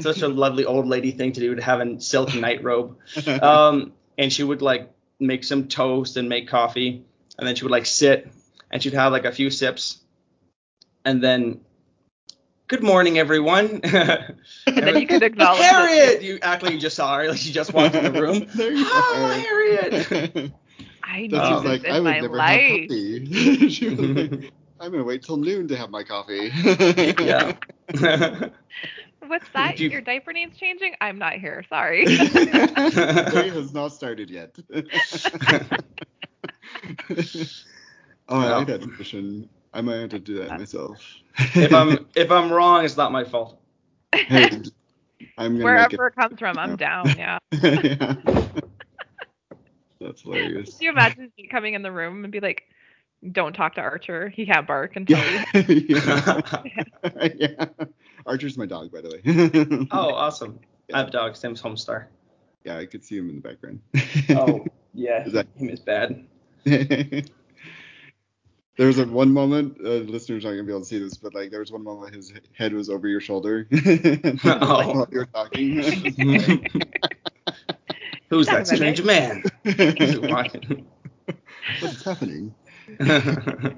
[0.00, 2.96] Such a lovely old lady thing to do to have a silk night robe.
[3.42, 7.04] Um, and she would like make some toast and make coffee,
[7.38, 8.28] and then she would like sit
[8.70, 9.98] and she'd have like a few sips,
[11.04, 11.60] and then,
[12.68, 13.80] good morning everyone.
[13.82, 16.22] And then you could acknowledge that- Harriet.
[16.22, 18.46] You act like you just saw her, like she just walked in the room.
[18.54, 19.32] There you Oh, are.
[19.34, 20.52] Harriet.
[21.02, 22.60] I need Dusty's Um, this like, in I would my never life.
[22.60, 23.68] have coffee.
[23.70, 26.50] She was like, I'm gonna wait till noon to have my coffee.
[27.24, 27.56] yeah.
[29.26, 29.80] What's that?
[29.80, 30.94] You- Your diaper needs changing?
[31.00, 31.64] I'm not here.
[31.68, 32.04] Sorry.
[32.04, 34.54] the day has not started yet.
[38.28, 38.58] oh, I No.
[38.58, 39.48] like that tradition.
[39.74, 40.98] I might have to do that myself.
[41.38, 43.60] If I'm if I'm wrong, it's not my fault.
[44.12, 44.50] hey,
[45.38, 47.08] I'm gonna Wherever it comes from, I'm down.
[47.16, 47.38] Yeah.
[47.62, 48.14] yeah.
[50.00, 50.76] That's hilarious.
[50.76, 52.62] Can you imagine me coming in the room and be like,
[53.32, 54.28] "Don't talk to Archer.
[54.28, 55.44] He can't bark until you."
[55.88, 56.32] yeah.
[56.64, 57.28] yeah.
[57.36, 57.64] yeah.
[58.26, 59.86] Archer's my dog, by the way.
[59.90, 60.60] Oh, awesome.
[60.92, 61.32] I have a dog.
[61.32, 62.06] His name's Homestar.
[62.64, 63.80] yeah, I could see him in the background.
[64.30, 64.64] Oh,
[64.94, 65.24] yeah.
[65.26, 66.24] Is that- Him is bad.
[68.78, 71.34] There was a one moment, uh, listeners aren't gonna be able to see this, but
[71.34, 73.66] like there was one moment his head was over your shoulder.
[74.44, 74.92] Oh.
[74.94, 75.74] while you were talking.
[78.30, 79.42] Who's That that strange man?
[81.80, 82.54] What's happening?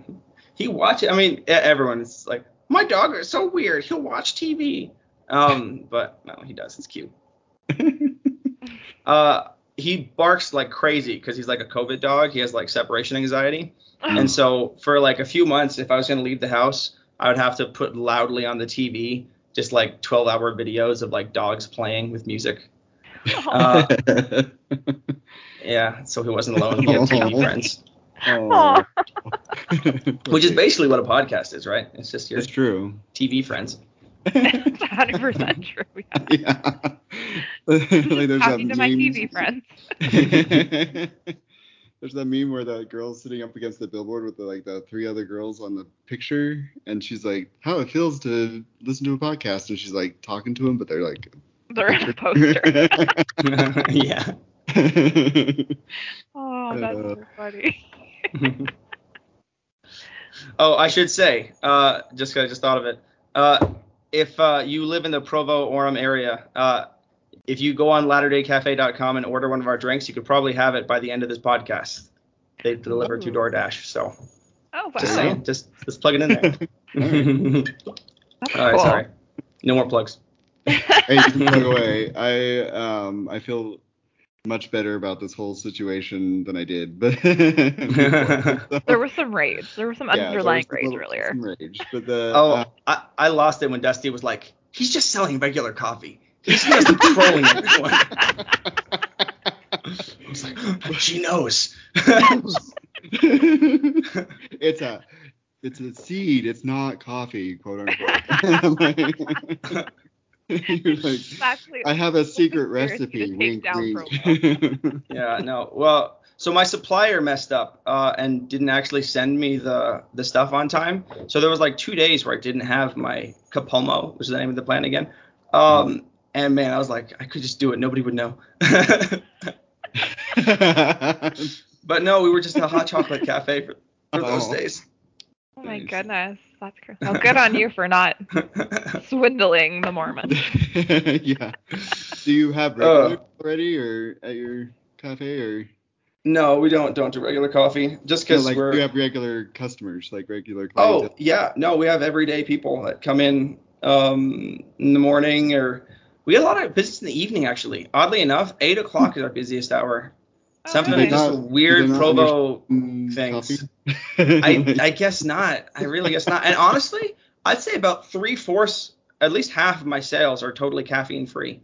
[0.55, 3.85] he watch I mean, everyone is like, my dog is so weird.
[3.85, 4.91] He'll watch TV.
[5.31, 6.77] Um, but no, he does.
[6.79, 7.11] It's cute.
[9.07, 9.49] Uh,
[9.81, 12.31] he barks like crazy because he's like a COVID dog.
[12.31, 13.75] He has like separation anxiety.
[14.03, 17.29] And so for like a few months, if I was gonna leave the house, I
[17.29, 21.33] would have to put loudly on the TV just like 12 hour videos of like
[21.33, 22.69] dogs playing with music.
[23.47, 23.87] Uh,
[25.65, 26.83] yeah, so he wasn't alone.
[26.83, 27.83] He had TV friends,
[30.29, 31.89] which is basically what a podcast is, right?
[31.95, 32.95] It's just your It's true.
[33.15, 33.79] TV friends.
[34.91, 35.85] It's 100% true.
[36.29, 36.29] Yeah.
[36.31, 36.81] Yeah.
[37.67, 38.99] like there's Talking that to my meme.
[38.99, 39.63] TV friends.
[42.01, 44.81] There's that meme where the girl's sitting up against the billboard with the, like the
[44.89, 49.13] three other girls on the picture, and she's like, "How it feels to listen to
[49.13, 51.31] a podcast," and she's like talking to him, but they're like,
[51.69, 52.63] They're in a poster.
[53.91, 54.33] yeah.
[56.35, 57.85] Oh, that's Uh, so funny.
[60.59, 62.99] oh, I should say, uh, just 'cause I just thought of it.
[63.35, 63.75] Uh,
[64.13, 66.87] if uh, you live in the Provo Orem area, uh,
[67.47, 70.75] if you go on latterdaycafe.com and order one of our drinks, you could probably have
[70.75, 72.09] it by the end of this podcast.
[72.63, 73.33] They deliver to Ooh.
[73.33, 73.85] DoorDash.
[73.87, 74.15] So
[74.73, 76.55] Oh, just saying, just just plug it in there.
[78.57, 78.79] All right, cool.
[78.79, 79.07] sorry.
[79.65, 80.19] No more plugs.
[80.67, 82.15] hey, you can plug away.
[82.15, 83.79] I um I feel
[84.47, 87.15] much better about this whole situation than I did, but
[88.87, 89.75] There was some rage.
[89.77, 91.29] There was some Yeah, underlying was rage little- earlier.
[91.29, 94.93] some rage, but the Oh, uh, I, I lost it when Dusty was like, he's
[94.93, 96.21] just selling regular coffee.
[96.43, 97.93] He's just trolling everyone.
[99.73, 100.57] I was like,
[100.99, 101.77] she knows.
[103.13, 105.05] it's a
[105.63, 106.47] it's a seed.
[106.47, 108.21] It's not coffee, quote unquote.
[111.03, 113.33] Like, It's I have a secret recipe.
[113.33, 115.05] Wink, wink.
[115.09, 115.71] yeah, no.
[115.73, 120.53] Well, so my supplier messed up uh, and didn't actually send me the the stuff
[120.53, 121.05] on time.
[121.29, 124.39] So there was like two days where I didn't have my Capomo, which is the
[124.39, 125.09] name of the plant again.
[125.53, 127.79] Um, and man, I was like, I could just do it.
[127.79, 128.39] Nobody would know.
[131.85, 133.75] but no, we were just in a hot chocolate cafe for,
[134.13, 134.55] for those Oh.
[134.55, 134.85] days.
[135.61, 138.17] Oh my goodness, that's cr- well, good on you for not
[139.09, 140.39] swindling the Mormons.
[141.23, 141.53] yeah.
[142.25, 145.71] Do you have regular already, or at your cafe, or
[146.25, 148.71] no, we don't don't do regular coffee just no, like we're.
[148.71, 150.71] do you have regular customers, like regular?
[150.77, 155.87] Oh yeah, no, we have everyday people that come in um, in the morning, or
[156.25, 157.45] we get a lot of business in the evening.
[157.45, 160.15] Actually, oddly enough, eight o'clock is our busiest hour.
[160.65, 161.09] Oh, Something really?
[161.09, 162.63] just not- weird do they not Provo.
[162.69, 163.15] Things.
[163.15, 163.69] coffee?
[164.19, 165.67] I I guess not.
[165.75, 166.45] I really guess not.
[166.45, 167.15] And honestly,
[167.45, 171.61] I'd say about three fourths, at least half of my sales are totally caffeine free.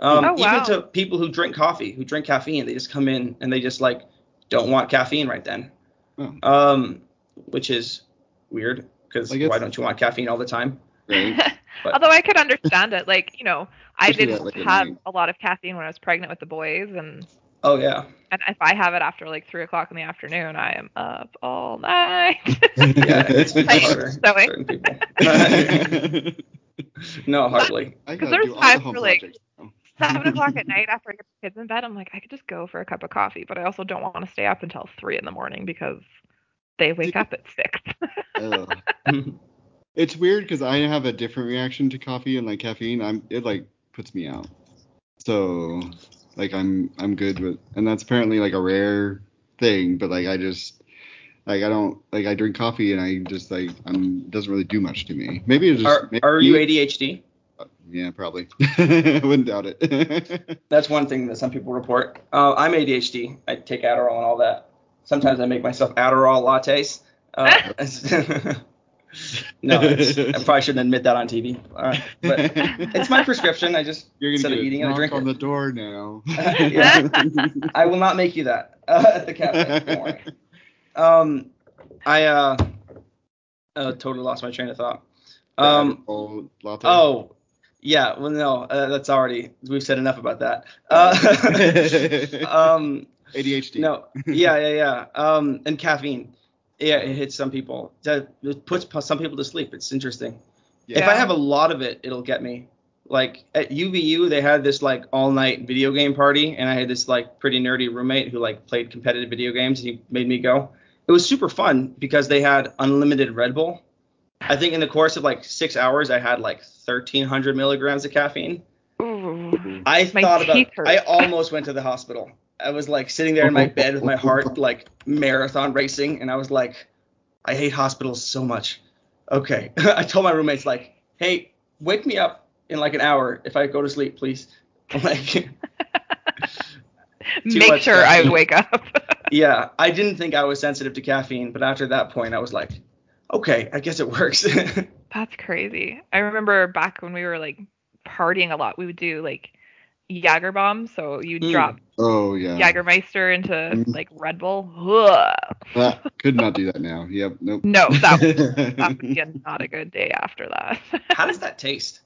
[0.00, 0.62] Um, Oh, wow.
[0.62, 3.60] Even to people who drink coffee, who drink caffeine, they just come in and they
[3.60, 4.02] just like
[4.48, 5.70] don't want caffeine right then.
[6.18, 6.34] Oh.
[6.42, 7.02] Um,
[7.46, 8.02] which is
[8.50, 10.80] weird because I guess- why don't you want caffeine all the time?
[11.08, 11.52] right.
[11.82, 13.66] But- Although I could understand it, like you know,
[13.98, 16.46] I didn't at, like, have a lot of caffeine when I was pregnant with the
[16.46, 17.26] boys, and
[17.64, 18.04] Oh yeah.
[18.30, 21.34] and if I have it after like three o'clock in the afternoon, I am up
[21.42, 22.38] all night.
[22.76, 24.10] Yeah, it's Like, harder.
[24.12, 24.48] for sewing.
[24.48, 26.34] certain people.
[27.26, 27.96] no, hardly.
[28.06, 29.38] Because there's do all times home where, like, projects.
[29.98, 32.30] Seven o'clock at night after I get the kids in bed, I'm like, I could
[32.30, 34.62] just go for a cup of coffee, but I also don't want to stay up
[34.64, 36.02] until three in the morning because
[36.78, 37.80] they wake up at six.
[39.94, 43.00] It's weird because I have a different reaction to coffee and like caffeine.
[43.00, 44.48] I'm it like puts me out.
[45.24, 45.80] So
[46.36, 49.22] like I'm I'm good with and that's apparently like a rare
[49.58, 50.82] thing, but like I just
[51.46, 54.64] like I don't like I drink coffee and I just like I'm it doesn't really
[54.64, 55.42] do much to me.
[55.46, 57.22] Maybe it's just Are, maybe, are you ADHD?
[57.90, 58.48] Yeah, probably.
[58.60, 60.58] I wouldn't doubt it.
[60.68, 62.18] That's one thing that some people report.
[62.32, 63.38] Uh, I'm ADHD.
[63.46, 64.70] I take Adderall and all that.
[65.04, 67.00] Sometimes I make myself Adderall lattes.
[67.34, 68.54] Uh,
[69.62, 71.58] no, I probably shouldn't admit that on TV.
[71.76, 72.38] All right, but
[72.94, 73.74] it's my prescription.
[73.76, 75.24] I just You're instead gonna of get eating a it, I knock drink on it.
[75.26, 76.22] the door now.
[76.26, 77.08] Yeah.
[77.74, 79.80] I will not make you that uh, at the cafe.
[79.86, 80.20] Don't worry.
[80.96, 81.50] Um,
[82.06, 82.56] I uh,
[83.76, 85.02] uh, totally lost my train of thought.
[85.58, 86.50] Um, Oh,
[86.84, 87.36] oh,
[87.80, 88.18] yeah.
[88.18, 90.64] Well, no, uh, that's already we've said enough about that.
[90.90, 91.14] Uh,
[92.48, 93.80] um, ADHD.
[93.80, 95.06] no, yeah, yeah, yeah.
[95.14, 96.34] Um, and caffeine.
[96.78, 97.92] Yeah, it hits some people.
[98.02, 99.74] That it puts some people to sleep.
[99.74, 100.38] It's interesting.
[100.86, 100.98] Yeah.
[101.00, 102.68] If I have a lot of it, it'll get me.
[103.06, 106.88] Like at UVU, they had this like all night video game party, and I had
[106.88, 109.80] this like pretty nerdy roommate who like played competitive video games.
[109.80, 110.70] And he made me go,
[111.06, 113.82] it was super fun because they had unlimited Red Bull.
[114.40, 118.10] I think in the course of like six hours, I had like 1,300 milligrams of
[118.10, 118.62] caffeine.
[119.00, 119.82] Ooh.
[119.86, 120.74] I thought about.
[120.74, 120.88] hurt.
[120.88, 122.30] I almost went to the hospital.
[122.60, 126.30] I was like sitting there in my bed with my heart like marathon racing, and
[126.30, 126.86] I was like,
[127.44, 128.80] I hate hospitals so much.
[129.30, 133.56] Okay, I told my roommates like, hey, wake me up in like an hour if
[133.56, 134.48] I go to sleep, please.
[135.02, 135.48] Like,
[137.44, 138.84] Make sure I wake up.
[139.32, 142.52] yeah, I didn't think I was sensitive to caffeine, but after that point, I was
[142.52, 142.70] like,
[143.32, 144.46] okay, I guess it works.
[145.14, 146.00] That's crazy.
[146.12, 147.58] I remember back when we were like
[148.06, 149.50] partying a lot, we would do like
[150.10, 150.92] Jager bombs.
[150.94, 151.50] So you Mm.
[151.52, 152.58] drop Oh yeah.
[152.58, 153.94] Jagermeister into Mm.
[153.94, 154.70] like Red Bull.
[154.76, 155.34] Ugh.
[155.76, 157.06] Ah, could not do that now.
[157.08, 157.38] Yep.
[157.40, 157.64] Nope.
[157.64, 158.36] No, that would,
[158.76, 160.80] that would be not a good day after that.
[161.10, 162.00] How does that taste?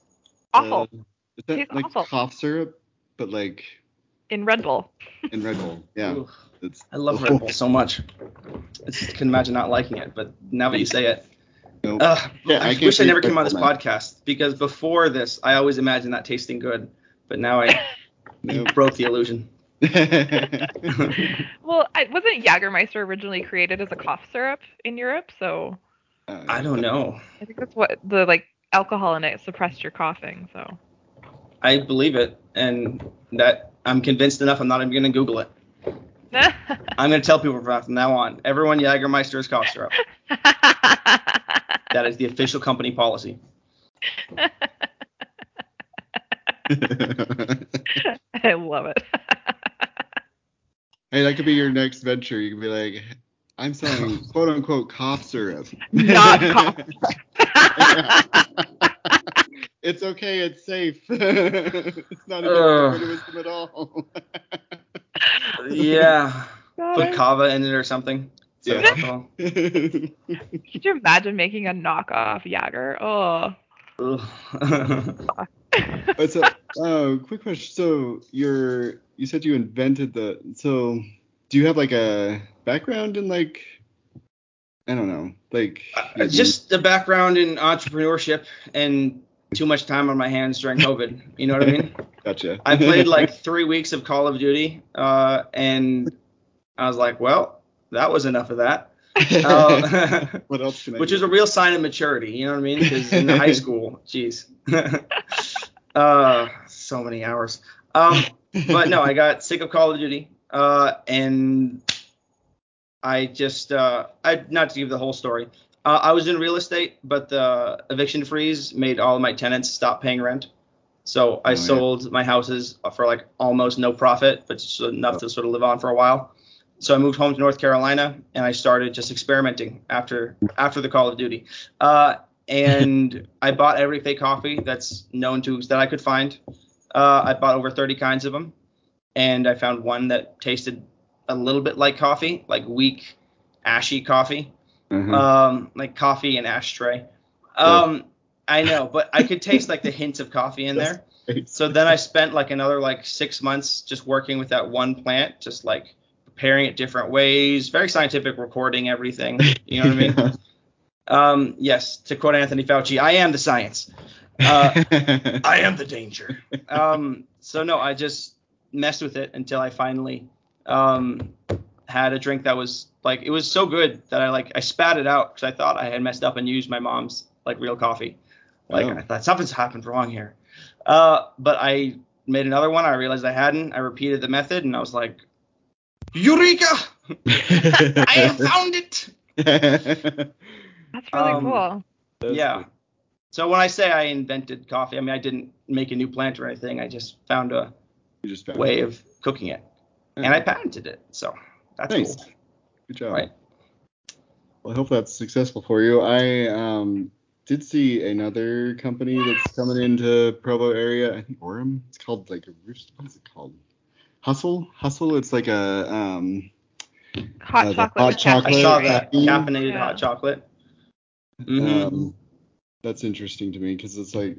[0.55, 0.89] Awful.
[0.93, 0.97] Uh,
[1.37, 2.05] is that Tastes like awful.
[2.05, 2.79] cough syrup,
[3.17, 3.65] but like
[4.31, 4.91] In Red Bull.
[5.33, 5.83] in Red Bull?
[5.95, 6.15] Yeah.
[6.63, 8.01] It's, I love Red Bull so much.
[8.87, 11.25] I just can imagine not liking it, but now that you say it,
[11.85, 12.03] Nope.
[12.03, 15.55] Ugh, Yeah, I, I wish I never came on this podcast because before this, I
[15.55, 16.91] always imagined that tasting good,
[17.29, 17.81] but now I
[18.43, 18.75] you Nope.
[18.75, 19.49] broke the illusion.
[21.63, 25.31] Well, I, wasn't Jagermeister originally created as a cough syrup in Europe?
[25.39, 25.79] So
[26.29, 27.21] Uh, I don't know.
[27.41, 30.49] I think that's what the like alcohol in it suppressed your coughing.
[30.53, 30.79] So
[31.63, 33.03] I believe it, and
[33.33, 34.61] that I'm convinced enough.
[34.61, 35.51] I'm not even gonna Google it.
[36.99, 38.41] I'm gonna tell people from now on.
[38.45, 39.93] Everyone Jagermeister is cough syrup.
[41.93, 43.39] That is the official company policy.
[48.45, 49.03] I love it.
[51.11, 52.41] hey, that could be your next venture.
[52.41, 53.03] You could be like,
[53.57, 55.67] I'm selling quote unquote cough syrup.
[55.93, 56.77] Not cough
[59.83, 60.41] it's okay.
[60.41, 61.01] It's safe.
[61.09, 62.99] it's not a Ugh.
[62.99, 64.07] criticism at all.
[65.71, 66.45] Yeah,
[66.77, 68.31] God, put I- kava in it or something.
[68.67, 69.23] instead Yeah.
[69.39, 72.97] Could you imagine making a knockoff Jager?
[73.03, 73.55] Oh.
[73.99, 74.21] Ugh.
[76.17, 76.43] But so,
[76.81, 77.75] uh, quick question.
[77.75, 80.39] So, you're you said you invented the.
[80.55, 81.03] So,
[81.49, 83.65] do you have like a background in like,
[84.87, 88.45] I don't know, like Uh, just the background in entrepreneurship
[88.75, 89.23] and
[89.55, 91.21] too much time on my hands during COVID.
[91.37, 91.95] You know what I mean?
[92.25, 92.61] Gotcha.
[92.67, 96.11] I played like three weeks of Call of Duty, uh, and
[96.77, 97.61] I was like, well,
[97.91, 98.93] that was enough of that.
[99.17, 100.99] Uh, what else can I?
[100.99, 101.17] which do?
[101.17, 102.33] is a real sign of maturity.
[102.33, 102.79] You know what I mean?
[102.81, 104.45] Because in high school, jeez,
[105.99, 107.61] uh, so many hours.
[107.95, 108.23] Um,
[108.69, 111.83] but no, I got sick of Call of Duty, uh, and
[113.03, 115.49] I just, uh, I not to give the whole story.
[115.85, 119.71] Uh, I was in real estate, but the eviction freeze made all of my tenants
[119.71, 120.49] stop paying rent.
[121.05, 121.55] So I Oh, yeah.
[121.55, 125.63] sold my houses for like almost no profit, but just enough to sort of live
[125.63, 126.33] on for a while.
[126.81, 130.89] So I moved home to North Carolina and I started just experimenting after after the
[130.89, 131.47] Call of Duty.
[131.81, 132.17] Uh,
[132.49, 136.37] and I bought every fake coffee that's known to that I could find.
[136.95, 138.53] Uh, I bought over 30 kinds of them,
[139.15, 140.83] and I found one that tasted
[141.29, 143.17] a little bit like coffee, like weak,
[143.65, 144.53] ashy coffee,
[144.91, 145.15] Uh-huh.
[145.15, 147.05] um, like coffee and ashtray.
[147.57, 148.05] Um,
[148.47, 151.05] I know, but I could taste like the hints of coffee in there.
[151.45, 155.41] So then I spent like another like six months just working with that one plant,
[155.41, 155.95] just like
[156.25, 159.39] preparing it different ways, very scientific, recording everything.
[159.67, 160.33] You know what I mean?
[161.09, 163.91] Um, yes, to quote Anthony Fauci, I am the science.
[164.39, 164.85] Uh,
[165.45, 166.43] I am the danger.
[166.69, 168.35] Um, so no, I just
[168.73, 170.29] messed with it until I finally
[170.67, 171.33] um,
[171.89, 174.99] had a drink that was like it was so good that I like I spat
[174.99, 177.77] it out because I thought I had messed up and used my mom's like real
[177.77, 178.17] coffee.
[178.69, 178.91] Like Oh.
[178.91, 180.35] I thought something's happened wrong here.
[180.85, 181.97] Uh, but I
[182.27, 182.85] made another one.
[182.85, 183.73] I realized I hadn't.
[183.73, 185.19] I repeated the method and I was like,
[186.13, 186.67] Eureka!
[187.27, 189.09] I have found it.
[191.01, 191.85] That's really Um, cool.
[192.21, 192.55] That's yeah.
[192.55, 192.65] cool.
[193.31, 196.41] So when I say I invented coffee, I mean I didn't make a new plant
[196.41, 196.81] or anything.
[196.81, 197.73] I just found a
[198.23, 198.85] You just found way it.
[198.85, 199.63] of cooking it,
[200.17, 200.25] Yeah.
[200.25, 201.01] and I patented it.
[201.11, 201.35] So
[201.77, 202.17] that's Nice.
[202.17, 202.25] cool.
[202.89, 203.13] Good job.
[203.13, 203.31] Right.
[204.63, 206.01] Well, I hope that's successful for you.
[206.01, 207.11] I um,
[207.47, 211.15] did see another company that's coming into Provo area.
[211.17, 211.81] I think Orem.
[211.89, 213.55] It's called like a roost- what is it called?
[214.21, 214.67] Hustle.
[214.75, 215.17] Hustle.
[215.17, 216.51] It's like a um.
[217.43, 218.03] Hot uh, chocolate.
[218.05, 218.45] hot chocolate.
[218.53, 219.79] caffeine, Saw that caffeinated Yeah.
[219.79, 220.48] hot chocolate.
[221.43, 221.87] Mhm.
[221.87, 222.15] Um,
[222.83, 224.37] that's interesting to me because it's like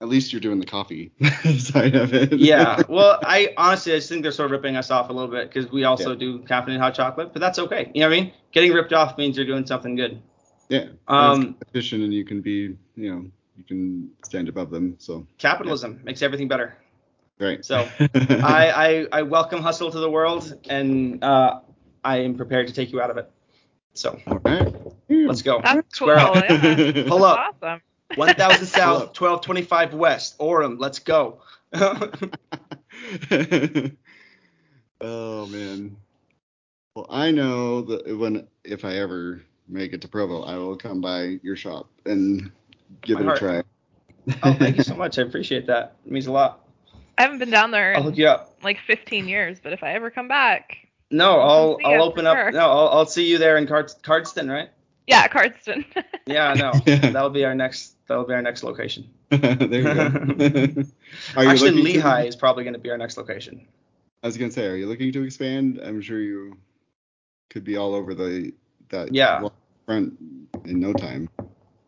[0.00, 1.12] at least you're doing the coffee
[1.58, 2.32] side of it.
[2.32, 2.82] yeah.
[2.88, 5.52] Well, I honestly I just think they're sort of ripping us off a little bit
[5.52, 6.16] because we also Yeah.
[6.16, 7.90] do caffeinated hot chocolate, but that's okay.
[7.94, 8.32] You know what I mean?
[8.52, 10.22] Getting ripped off means you're doing something good.
[10.68, 10.86] yeah.
[11.08, 14.96] Um, competition and you can be you know you can stand above them.
[14.98, 16.76] So Capitalism makes everything better.
[17.38, 17.62] right.
[17.64, 17.88] So
[18.42, 21.60] I, I I welcome hustle to the world, and uh,
[22.04, 23.30] I am prepared to take you out of it.
[23.94, 24.72] So All right.
[25.08, 25.60] let's go.
[25.62, 26.08] That's cool.
[26.08, 26.34] Square up.
[26.50, 27.02] Yeah.
[27.08, 27.54] Pull up.
[27.62, 27.80] Awesome.
[28.14, 29.20] 1000 South, up.
[29.20, 30.76] 1225 West, Orem.
[30.78, 31.40] Let's go.
[35.00, 35.96] oh man.
[36.94, 41.00] Well, I know that when if I ever make it to Provo, I will come
[41.00, 42.50] by your shop and
[43.02, 43.36] give My it heart.
[43.36, 43.62] a try.
[44.42, 45.18] oh, thank you so much.
[45.18, 45.96] I appreciate that.
[46.04, 46.66] It means a lot.
[47.16, 48.56] I haven't been down there I'll in hook you up.
[48.62, 52.36] like 15 years, but if I ever come back, No, I'll I'll open up.
[52.36, 52.52] sure.
[52.52, 54.70] No, I'll, I'll see you there in Card, Cardston, right?
[55.06, 55.84] yeah, Cardston.
[56.26, 56.72] Yeah, no.
[56.86, 57.10] Yeah.
[57.10, 57.96] That'll be our next.
[58.06, 59.08] That'll be our next location.
[59.30, 59.90] there you go.
[61.36, 63.66] Are you Actually, looking to- Lehi is probably going to be our next location.
[64.22, 65.80] I was gonna say, are you looking to expand?
[65.82, 66.56] I'm sure you
[67.48, 68.52] could be all over the
[68.90, 69.48] that Yeah.
[69.86, 70.14] front
[70.66, 71.28] in no time.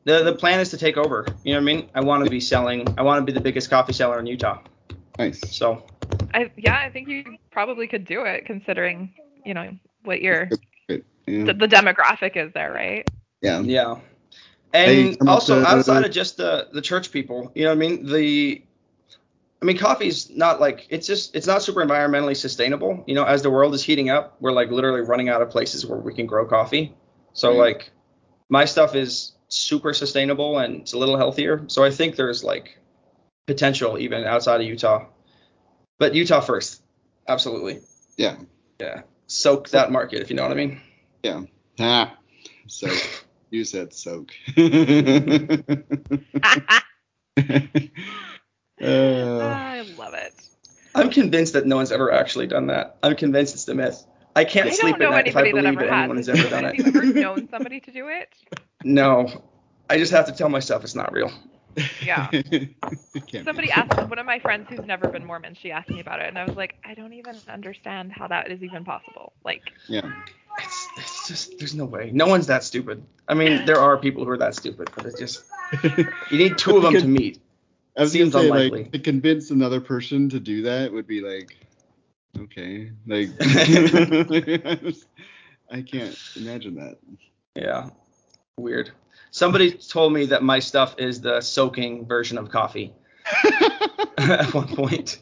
[0.05, 1.27] The the plan is to take over.
[1.45, 1.91] You know what I mean?
[1.95, 2.87] I want to be selling.
[2.99, 4.61] I want to be the biggest coffee seller in Utah.
[5.19, 5.41] Nice.
[5.55, 5.85] So
[6.35, 9.13] I yeah, I think you probably could do it considering
[9.45, 9.71] you know
[10.05, 10.49] what your
[10.89, 10.97] Yeah.
[11.27, 13.09] the, the demographic is there, right?
[13.41, 13.61] yeah.
[13.61, 13.97] yeah.
[14.75, 17.79] And come also to- outside of just the the church people, you know what I
[17.79, 18.07] mean?
[18.07, 18.63] The
[19.61, 23.05] I mean coffee's not like it's just it's not super environmentally sustainable.
[23.07, 25.85] You know, as the world is heating up, we're like literally running out of places
[25.87, 26.95] where we can grow coffee.
[27.35, 27.77] So Right.
[27.77, 27.91] like
[28.49, 31.63] my stuff is super sustainable and it's a little healthier.
[31.67, 32.79] So I think there's like
[33.47, 35.05] potential even outside of Utah.
[36.03, 36.83] But Utah first.
[37.29, 37.79] Absolutely.
[38.17, 38.39] Yeah.
[38.81, 39.03] Yeah.
[39.29, 40.81] Soak that market if you know what I mean.
[41.23, 41.43] Yeah.
[41.79, 42.19] Ah.
[42.67, 42.89] So
[43.51, 44.33] you said soak.
[44.57, 44.59] uh,
[48.83, 50.35] I love it.
[50.93, 52.97] I'm convinced that no one's ever actually done that.
[53.05, 54.05] I'm convinced it's a myth.
[54.35, 56.17] I can't I sleep don't at night if I anybody that believe ever that anyone
[56.17, 56.85] has ever done it.
[56.85, 58.35] Have you ever known somebody to do it?
[58.83, 59.45] no.
[59.89, 61.31] I just have to tell myself it's not real.
[62.05, 62.31] Yeah.
[63.45, 65.57] Somebody asked one of my friends who's never been Mormon.
[65.61, 68.51] She asked me about it, and I was like, I don't even understand how that
[68.51, 69.33] is even possible.
[69.45, 70.11] Like, Yeah.
[70.59, 72.11] It's, it's just there's no way.
[72.13, 73.03] No one's that stupid.
[73.27, 75.45] I mean, there are people who are that stupid, but it's just
[76.31, 77.41] you need two of them to meet.
[77.97, 78.83] I was Seems gonna say unlikely.
[78.85, 81.57] like to convince another person to do that would be like,
[82.39, 83.31] okay, like
[85.71, 86.99] I can't imagine that.
[87.55, 87.91] Yeah.
[88.59, 88.91] Weird.
[89.31, 92.93] Somebody told me that my stuff is the soaking version of coffee
[94.19, 95.21] at one point.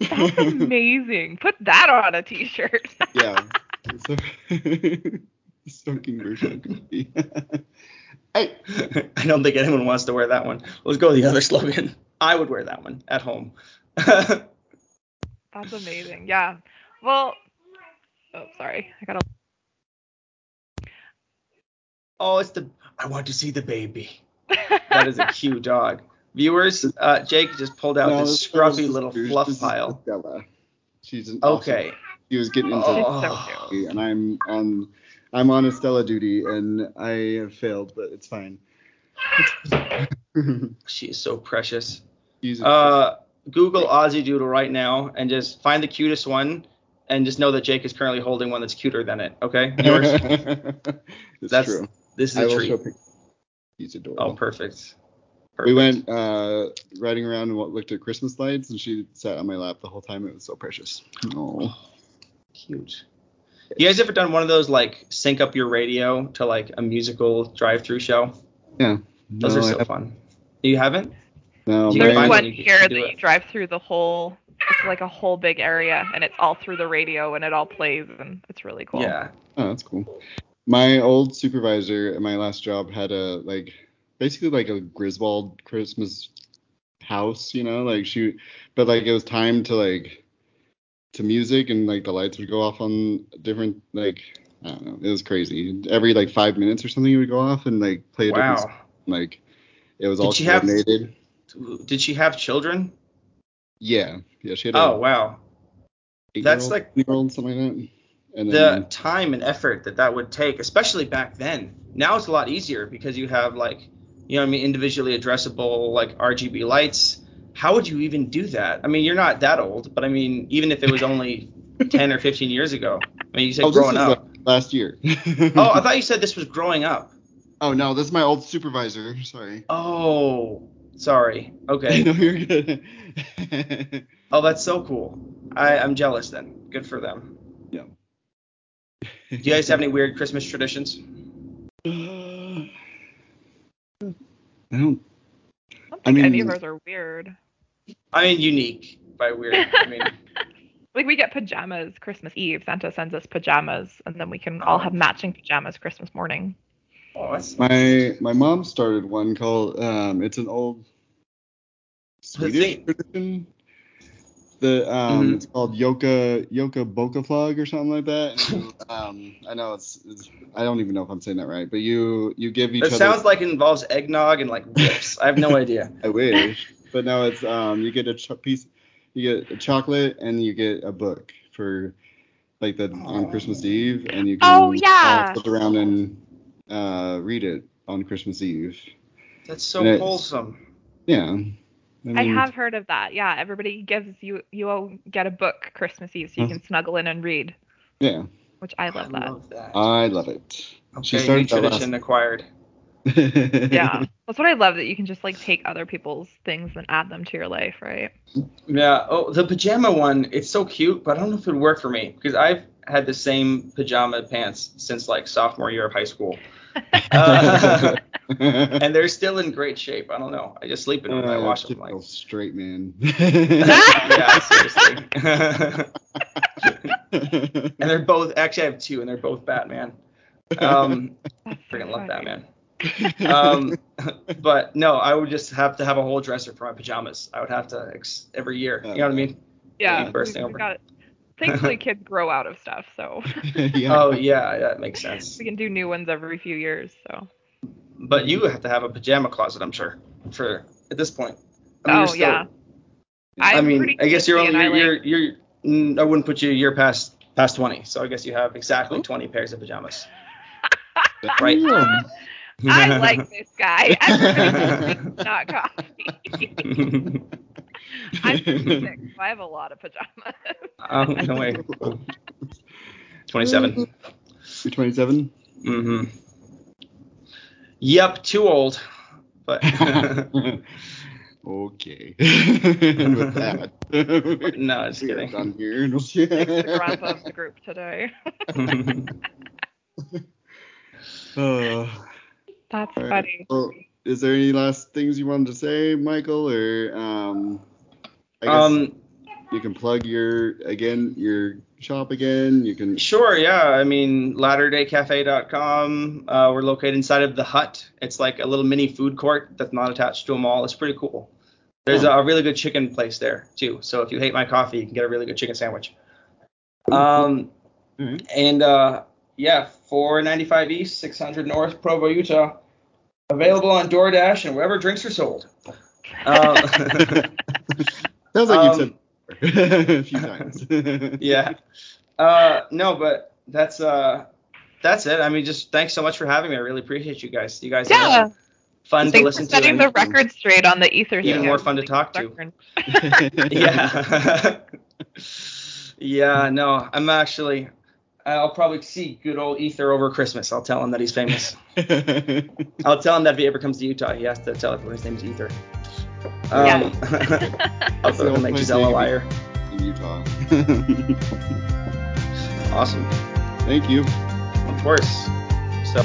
[0.00, 1.38] that's amazing.
[1.38, 2.88] Put that on a t-shirt.
[3.14, 3.40] yeah.
[4.06, 4.16] So,
[5.66, 7.10] soaking version of coffee.
[8.34, 8.56] hey.
[9.16, 10.60] I don't think anyone wants to wear that one.
[10.84, 11.94] Let's go with the other slogan.
[12.20, 13.52] I would wear that one at home.
[13.96, 16.26] That's amazing.
[16.26, 16.56] Yeah.
[17.02, 17.34] Well,
[18.34, 18.92] oh, sorry.
[19.00, 19.20] I gotta.
[22.20, 24.20] Oh, it's the I want to see the baby.
[24.90, 26.02] That is a cute dog.
[26.34, 29.58] Viewers, uh, Jake just pulled out No, this this scruffy is- little this fluff is
[29.58, 30.00] pile.
[30.02, 30.42] Stella.
[31.02, 31.92] She's an awesome- Okay.
[32.30, 33.68] She was getting into Oh.
[33.70, 34.88] She's so and I'm on
[35.32, 38.58] I'm on Estella duty and I have failed, but it's fine.
[40.86, 42.02] She is so precious.
[42.42, 43.16] She's Uh,
[43.50, 46.66] Google Aussie Doodle right now and just find the cutest one,
[47.08, 49.36] and just know that Jake is currently holding one that's cuter than it.
[49.42, 50.08] Okay, yours.
[51.40, 51.88] it's that's true.
[52.16, 52.68] This is I a will treat.
[52.68, 53.00] show pictures.
[53.78, 54.22] He's adorable.
[54.22, 54.94] Oh, perfect.
[55.56, 55.66] perfect.
[55.66, 59.46] We went uh, riding around and wa- looked at Christmas lights, and she sat on
[59.46, 60.26] my lap the whole time.
[60.28, 61.02] It was so precious.
[61.34, 61.74] Oh,
[62.52, 63.04] Cute.
[63.76, 66.82] You guys ever done one of those like sync up your radio to like a
[66.82, 68.32] musical drive-through show?
[68.78, 68.98] yeah.
[69.30, 70.16] Those no, are so fun.
[70.62, 71.12] You haven't?
[71.66, 74.36] No, You but There's find one it, you here that you drive through the whole.
[74.48, 77.66] It's like a whole big area, and it's all through the radio, and it all
[77.66, 79.00] plays, and it's really cool.
[79.02, 79.28] Yeah.
[79.56, 80.22] Oh, that's cool.
[80.66, 83.72] My old supervisor at my last job had a like
[84.18, 86.30] basically like a Griswold Christmas
[87.02, 88.36] house, you know, like she
[88.74, 90.24] but like it was timed to like
[91.12, 94.20] to music and like the lights would go off on different like
[94.64, 95.82] I don't know, it was crazy.
[95.90, 98.56] Every like five minutes or something it would go off and like play a different
[98.56, 98.62] Wow.
[98.62, 98.72] song.
[99.06, 99.40] like
[99.98, 101.14] it was Did all she have- coordinated.
[101.86, 102.90] Did she have children?
[103.78, 104.18] Yeah.
[104.42, 105.36] Yeah, she had a Oh wow.
[106.34, 107.88] That's like- something like that.
[108.36, 111.74] And the time and effort that that would take, especially back then.
[111.94, 113.80] Now it's a lot easier because you have like,
[114.26, 117.20] you know, what I mean, individually addressable like RGB lights.
[117.52, 118.80] How would you even do that?
[118.82, 121.52] I mean, you're not that old, but I mean, even if it was only
[121.90, 122.98] 10 or 15 years ago.
[123.32, 124.28] I mean, you said oh, this growing up.
[124.44, 124.98] last year.
[125.04, 127.12] oh, I thought you said this was growing up.
[127.60, 129.16] Oh no, this is my old supervisor.
[129.22, 129.64] Sorry.
[129.68, 131.52] Oh, sorry.
[131.68, 132.02] Okay.
[132.02, 134.06] no, you're good.
[134.32, 135.18] Oh, that's so cool.
[135.54, 136.68] I, I'm jealous then.
[136.70, 137.33] Good for them.
[139.36, 139.42] Yeah.
[139.42, 140.98] Do you guys have any weird Christmas traditions?
[141.86, 142.70] I
[144.70, 144.70] don't.
[144.72, 144.78] I
[145.90, 147.36] don't I think any of ours are weird.
[148.12, 149.54] I mean, unique by weird.
[149.74, 150.00] I mean,
[150.94, 152.62] Like we get pajamas Christmas Eve.
[152.64, 156.54] Santa sends us pajamas, and then we can all have matching pajamas Christmas morning.
[157.16, 160.84] Oh, My my mom started one called um it's an old
[162.20, 163.46] Swedish tradition.
[164.60, 165.34] The um Mhm.
[165.34, 168.32] it's called Yoka Yoka Boca Flog or something like that.
[168.52, 171.68] And, um I know it's, it's I don't even know if I'm saying that right,
[171.70, 175.18] but you you give each It other sounds like it involves eggnog and like whips.
[175.18, 175.92] I have no idea.
[176.02, 176.66] I wish.
[176.92, 178.66] but no, it's um you get a ch- piece
[179.12, 181.94] you get a chocolate and you get a book for
[182.60, 185.28] like the on Christmas Eve and you can Oh, yeah.
[185.28, 186.16] all sit around and
[186.70, 188.78] uh read it on Christmas Eve.
[189.46, 190.56] That's so And it's- wholesome.
[191.06, 191.36] Yeah.
[192.06, 193.14] I mean, have heard of that.
[193.14, 196.54] Yeah, everybody gives you you all get a book Christmas Eve so you Huh.
[196.54, 196.66] can mm.
[196.66, 197.54] snuggle in and read,
[198.00, 198.24] Yeah.
[198.58, 199.30] which I love I that.
[199.32, 199.70] love that.
[199.74, 200.52] I love it.
[201.02, 202.44] she okay, started new that last- tradition acquired.
[203.06, 206.86] Yeah, that's what I love that you can just like take other people's things and
[206.88, 208.10] add them to your life, right?
[208.66, 209.06] Yeah.
[209.10, 211.80] Oh, the pajama one, it's so cute, but I don't know if it would work
[211.82, 216.04] for me because I've had the same pajama pants since like sophomore year of high
[216.04, 216.38] school.
[217.12, 217.96] Uh,
[218.40, 220.10] and they're still in great shape.
[220.10, 220.56] I don't know.
[220.62, 221.24] I just sleep in them.
[221.28, 222.04] I Uh, wash them typical like.
[222.06, 222.92] straight man.
[223.00, 225.04] yeah, seriously.
[227.12, 229.92] and they're both actually I have two, and they're both Batman.
[230.58, 232.08] Um, That's so freaking love.
[232.08, 232.44] Batman.
[233.26, 233.74] Um,
[234.40, 237.30] but no, I would just have to have a whole dresser for my pajamas.
[237.32, 238.82] I would have to ex- every year.
[238.84, 239.36] You know what I mean?
[239.78, 240.58] Yeah, Yeah, bursting we- we over.
[240.58, 240.80] got-
[241.38, 243.22] Thankfully, kids grow out of stuff, so
[243.54, 243.96] yeah.
[243.96, 245.38] Oh yeah, that makes sense.
[245.38, 246.92] we can do new ones every few years.
[247.08, 247.28] So.
[247.98, 249.98] But you have to have a pajama closet, I'm sure,
[250.32, 251.36] for at this point.
[251.84, 252.44] I mean, oh still- yeah.
[253.40, 256.26] I I'm mean, I guess you're kitschy only I you're, like- you're, you're I wouldn't
[256.26, 259.52] put you a year past past 20, so I guess you have exactly 20 pairs
[259.52, 260.06] of pajamas.
[261.40, 261.58] right.
[261.60, 262.04] Damn.
[262.68, 263.96] I like this guy.
[264.00, 267.22] Everybody drinks not coffee.
[268.22, 270.34] I'm 26, so I have a lot of pajamas.
[270.90, 271.54] oh, no way.
[273.28, 273.86] 27.
[274.62, 275.30] You're 27.
[275.66, 276.04] Mm-hmm.
[277.80, 278.80] Yep, too old.
[279.46, 279.62] But
[281.46, 282.14] okay.
[282.18, 283.72] with that,
[284.56, 285.30] no, just we are kidding.
[285.30, 285.88] done here.
[285.88, 288.10] the grump of the group today.
[291.36, 291.86] Uh,
[292.70, 293.10] That's all right.
[293.10, 293.46] funny.
[293.50, 293.70] Well,
[294.04, 297.73] is there any last things you wanted to say, Michael, or um, I guess
[298.48, 298.96] um,
[299.52, 302.64] you can plug your again your shop again.
[302.64, 302.96] You can.
[302.96, 303.68] Sure, yeah.
[303.68, 306.24] I mean, latterdaycafe.com.
[306.28, 307.88] Uh, we're located inside of the Hut.
[308.02, 310.64] It's like a little mini food court that's not attached to a mall.
[310.64, 311.30] It's pretty cool.
[311.86, 312.10] There's Oh.
[312.12, 313.78] a, a really good chicken place there too.
[313.82, 315.94] So if you hate my coffee, you can get a really good chicken sandwich.
[316.90, 317.50] Um,
[318.00, 318.22] Alright.
[318.34, 319.02] and uh,
[319.36, 322.56] yeah, 495 East, 600 North, Provo, Utah.
[323.30, 325.46] Available on DoorDash and wherever drinks are sold.
[326.26, 326.56] Um,
[328.34, 328.94] Sounds like Um,
[329.40, 330.66] you've said a few times.
[331.20, 331.54] yeah.
[332.18, 334.24] Uh, no, but that's uh,
[334.82, 335.20] that's it.
[335.20, 336.56] I mean, just thanks so much for having me.
[336.56, 337.62] I really appreciate you guys.
[337.62, 338.28] You guys are Yeah.
[338.84, 339.56] fun to listen for to.
[339.56, 341.18] setting the record straight on the ether.
[341.20, 341.46] Even thing.
[341.48, 342.52] more fun to talk to.
[343.50, 344.58] yeah.
[345.98, 346.50] yeah.
[346.50, 347.68] No, I'm actually.
[348.26, 350.50] I'll probably see good old Ether over Christmas.
[350.50, 351.56] I'll tell him that he's famous.
[352.86, 354.96] I'll tell him that if he ever comes to Utah, he has to tell everyone
[354.96, 355.50] his name is Ether.
[356.52, 359.22] Um, I'll That's the I'll only make place Giselle a they can be- liar.
[359.72, 360.22] in Utah.
[362.74, 363.08] Awesome.
[363.60, 364.00] Thank you.
[364.02, 365.26] Of course.
[365.92, 366.02] So.